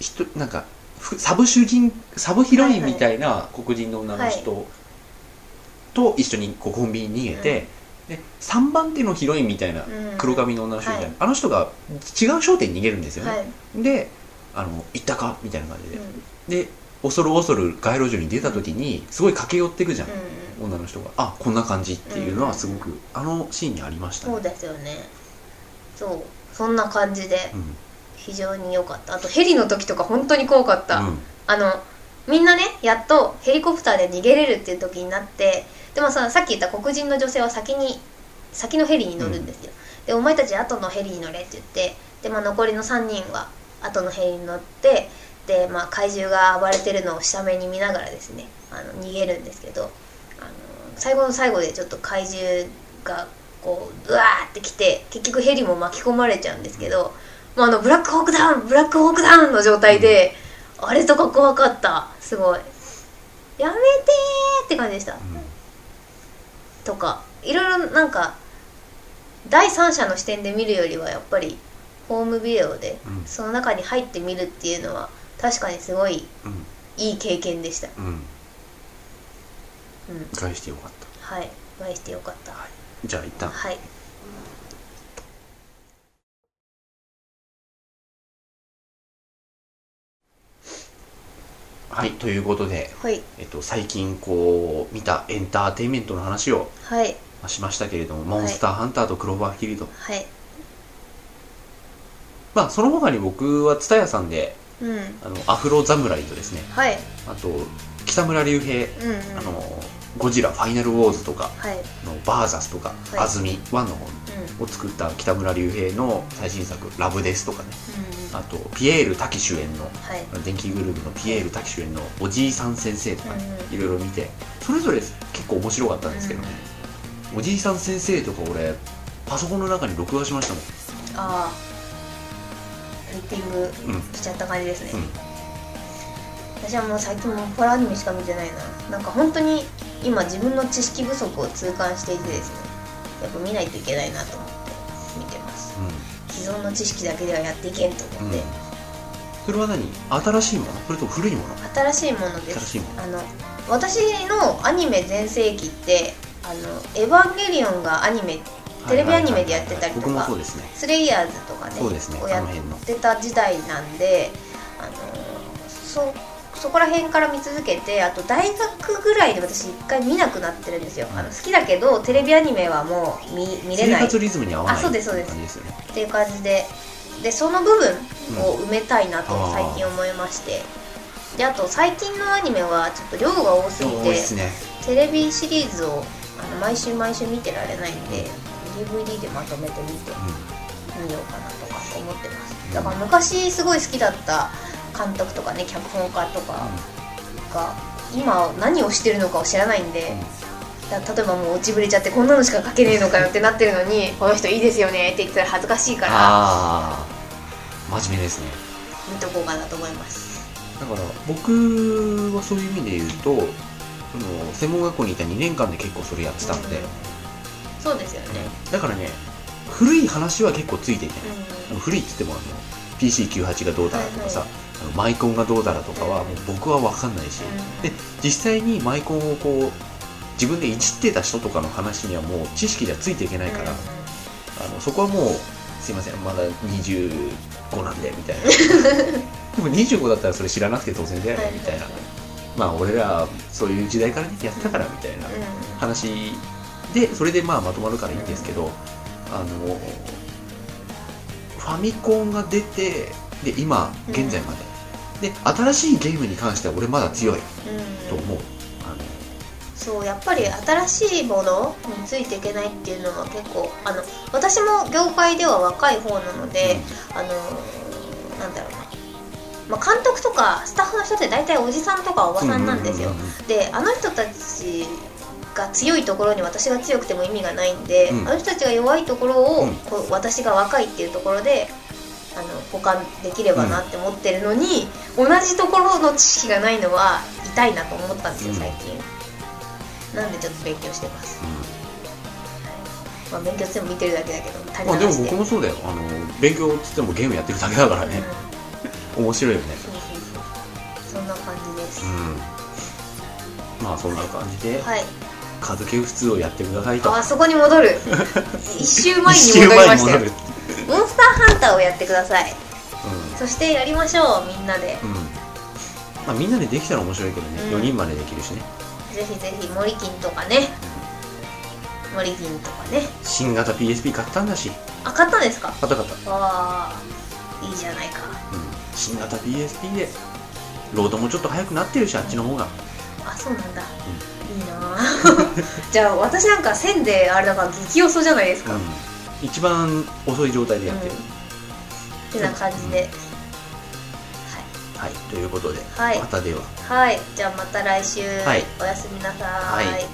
[0.00, 0.64] 人なんか
[0.98, 4.66] ふサブ主人サブヒロインみたいな黒人の女の人
[5.94, 7.66] と一緒にこうコンビニに逃げて、
[8.08, 10.18] で3番手のヒロインみたいなうん。
[10.18, 11.16] 黒髪の女の人みたいな、はい。
[11.20, 11.70] あの人が
[12.20, 13.36] 違う商店に逃げるんですよね、は
[13.78, 13.82] い。
[13.82, 14.08] で
[14.54, 15.38] あの行ったか？
[15.42, 16.64] みたいな感じで、うん。
[16.66, 16.68] で
[17.02, 20.08] 恐る恐る街路樹に出た時にすごい駆け寄っていくじゃん、
[20.60, 20.66] うん。
[20.66, 21.10] 女の人が。
[21.16, 24.34] あこんな感じっていうのはすごく、あのシーンにありましたね。
[24.34, 25.08] そうですよね。
[25.96, 26.22] そう。
[26.54, 27.76] そんな感じでうん。
[28.16, 29.14] 非常に良かった。
[29.14, 31.18] あとヘリの時とか本当に怖かった、うん。
[31.46, 31.72] あの
[32.28, 35.64] みんなねやっとヘリコプターで逃げれるっていう時になって
[35.94, 38.00] でもささっき言った黒人の女性は先に
[38.52, 39.72] 先のヘリに乗るんですよ、
[40.06, 43.48] でお前たち後のヘリに乗れって言ってで、まあ、残りの3人は
[43.82, 45.08] 後のヘリに乗って
[45.46, 49.90] で、まあ、怪獣が暴れてるのを下目に見ながらですねあの逃げるんですけどあの
[50.96, 52.68] 最後の最後でちょっと怪獣
[53.04, 53.26] が
[53.62, 57.12] こううわーってきて結局ヘリも巻き込まれちゃうんですけど、
[57.56, 60.34] もうあのブラックホークダウンブラックホークダウンの状態で、
[60.78, 62.08] あれとか怖かった。
[62.20, 62.60] すごい。
[63.58, 65.16] やめてーって感じでした、
[66.84, 68.34] とかいろいろなんか
[69.48, 71.56] 第三者の視点で見るよりはやっぱり
[72.08, 73.26] ホームビデオでうん。
[73.26, 75.08] その中に入ってみるっていうのは
[75.40, 76.66] 確かにすごいうん。
[76.96, 77.88] いい経験でした。
[77.96, 78.04] うん。
[78.04, 78.12] うん。
[80.08, 81.34] うん返してよかった。
[81.34, 82.52] はいお会いしてよかった。
[83.04, 83.48] じゃあ一旦。
[83.50, 83.78] はい
[91.92, 92.12] はい。
[92.12, 93.20] ということで、はい。
[93.38, 97.12] えっと、最近こう見たエンターテインメントの話をはい。
[97.42, 100.26] まあしましたけれども、モンスターハンターとクローバーフィールドはい。
[102.54, 104.98] まあその他に僕は蔦屋さんでうん。
[105.22, 106.62] あのアフロ侍とですね。
[106.70, 106.98] はい。
[107.28, 107.48] あと
[108.06, 109.38] 北村隆平、うんうん。
[109.38, 109.82] あの
[110.18, 111.76] ゴジラファイナルウォーズとかはい。
[112.04, 113.18] のバーザスとか、はい。
[113.20, 114.06] 安住ワンの方
[114.58, 114.64] うん。
[114.64, 117.68] を作った北村隆平の最新作「ラブデス」とかね。
[118.08, 123.76] うんあとピエール滝主演のはい電気グループのピエール滝主演の「おじいさん先生」とかねうん。
[123.76, 124.30] いろいろ見て
[124.62, 125.12] それぞれ結
[125.48, 126.48] 構面白かったんですけどね、
[127.36, 128.74] おじいさん先生とか俺
[129.26, 130.62] パソコンの中に録画しましたもん。
[131.16, 131.52] ああ
[133.12, 134.02] リッピングうん。
[134.14, 135.10] しちゃった感じですね、うん
[136.64, 138.48] 私はもう最近もうホラーアニメしか見てない
[138.88, 138.92] な。
[138.92, 139.66] なんか本当に
[140.04, 142.56] 今自分の知識不足を痛感していてですね
[143.22, 144.52] やっぱ見ないといけないなと思って
[145.18, 145.74] 見てます。
[146.28, 148.32] 既存の知識だけではやっていけんとうん、うん。
[148.32, 148.44] 思って、、
[149.46, 149.84] それは何？
[150.10, 150.72] 新しいもの？
[150.86, 151.54] それとも古いもの？
[151.74, 152.60] 新しいものです。
[152.60, 153.02] 新しいもの。
[153.02, 153.22] あの
[153.68, 156.54] 私のアニメ全盛期って「あの
[156.96, 158.40] エヴァンゲリオン」がアニメ
[158.88, 160.44] テレビアニメでやってたりとかね。
[160.74, 162.20] スレイヤーズとかねそうですね。
[162.20, 162.46] をやっ
[162.84, 164.32] てた時代なんで
[164.80, 164.90] あの
[165.68, 166.12] そ
[166.62, 171.08] そこら辺から見続けてあと大学ぐらいで私一回見なくなってるんですよ。
[171.12, 174.02] あの好きだけどテレビアニメはもう見見れ生ない。
[174.02, 175.36] っ活リズムに合わないあそうですそうです。
[175.36, 175.74] ですよね。
[175.92, 176.64] ていう感じで。
[177.20, 177.90] でその部分
[178.44, 180.62] を埋めたいなとうん最近思いまして。
[181.36, 184.52] であと最近のアニメはちょっと量が多すぎてね。
[184.86, 186.04] テレビシリーズを
[186.38, 188.30] あの毎週毎週見てられないんで
[188.86, 190.12] DVD でまとめてみて
[191.04, 192.74] 見ようかなとか思ってます。
[192.74, 194.50] だから昔すごい好きだった
[195.04, 196.68] 監督とかね脚本家とか
[197.52, 197.74] か
[198.14, 200.14] 今何をしてるのかを知らないんで、
[200.90, 207.06] だ例えばもう落ちぶれちゃってこんなのしか書けねえのかよってなってるのにこの人いいですよねって言ってたら恥ずかしいからあ
[207.90, 208.46] あ真面目ですね。
[209.12, 210.32] 見とこうかなと思います。
[210.80, 213.34] だから僕はそういう意味で言うと
[214.12, 216.80] その専門学校にいた2年間で結構それやってたんで、
[217.80, 218.40] そうですよね。
[218.70, 219.08] だからね
[219.70, 221.14] 古い話は結構ついていて、
[221.72, 221.78] うん。
[221.78, 222.42] 古いっつってもあの
[222.98, 224.62] PC98 がどうだらとかさ、はいあの
[224.96, 227.82] マイコンがどうだらとかはうんもう僕は分かんないし、うん。
[227.82, 229.72] で実際にマイコンをこう
[230.34, 233.76] 自分でいじってた人とかの話にはもう知識じゃついていけないから、うん。
[234.64, 235.28] あのそこはもう
[235.80, 236.14] すいません。
[236.24, 238.42] まだ25なんでみたいな。
[239.56, 241.86] でも25だったらそれ知らなくて当然だよねみたいな。
[242.56, 245.32] まあ俺らそういう時代からねやってたからみたいなうん。
[245.78, 246.32] 話。
[246.94, 248.70] でそれでまあまとまるからいいんですけど
[249.32, 249.80] あの
[251.58, 253.08] ファミコンが出て
[253.44, 254.58] で今現在まで、
[255.22, 257.40] で新しいゲームに関しては俺まだ強い
[258.08, 258.24] とうん。
[258.24, 258.38] 思う、
[258.84, 258.96] あの
[259.74, 264.02] そうやっぱり新しいものについていけないっていうのは結構あの
[264.32, 266.76] 私も業界では若い方なので、
[267.14, 267.28] あの
[268.38, 268.72] なんだろう
[269.70, 274.86] な、まあ、監督とかスタッフの人って大体おじさんとかおばさんなんですよ、うんうんうんうんであの人たち
[275.54, 278.28] が強いところに私が強くても意味がないんで、うん。
[278.28, 281.68] あの人たちが弱いところを、うんこう私が若いっていうところで
[282.36, 287.20] あの補完できればなって思ってるのに、同じところの知識がないのは
[287.52, 288.58] 痛いなと思ったんですようん。
[288.58, 288.98] 最近、
[290.16, 291.40] なんでちょっと勉強してます、
[293.30, 295.76] うまあ、勉強しても見てるだけだけど足んまあでもりなして僕もそうだよ。
[295.84, 296.02] あの
[296.40, 298.22] 勉強っつってもゲームやってるだけだからね、
[299.16, 299.66] 面白いよね。
[299.76, 300.02] そうそう
[301.12, 301.20] そう。
[301.20, 303.84] そんな感じです、うん。
[303.84, 305.04] まあそんな感じで、はい。
[305.60, 307.14] カズケフ2をやってくださいと。
[307.14, 307.96] あそこに戻る。
[308.78, 310.51] 一周前に戻りましたよ
[311.62, 312.50] ターをやってください。
[312.50, 313.38] うん。
[313.38, 314.98] そしてやりましょうみんなで。
[315.02, 315.14] うん。
[316.26, 317.80] まあ、みんなでできたら面白いけどね、うん。
[317.80, 318.62] 4人までできるしね。
[319.14, 320.68] ぜひぜひ森金とかね。
[322.14, 323.02] 森金とかね。
[323.22, 324.70] 新型 PSP 買ったんだし。
[325.04, 325.68] あ買ったんですか？
[325.80, 327.02] 買った買った、わあ
[327.62, 328.20] いいじゃないか。
[328.52, 330.08] うん、新型 PSP で
[330.94, 332.68] ロードもちょっと速くなってるしあっちの方が。
[333.24, 333.84] あそうなんだ、い
[334.54, 334.98] いなあ。
[335.90, 338.80] じゃあ私なんか線であれだから激遅じゃないですか、うん。
[339.42, 341.14] 一番遅い状態でやってる、っ
[342.32, 343.08] てな感じで、
[344.96, 345.12] はい。
[345.30, 346.18] ということで、はい。
[346.18, 346.60] またでは。
[346.88, 347.16] はい。
[347.16, 348.64] はいじゃあまた来週、はい。
[348.80, 350.06] おやすみなさはいい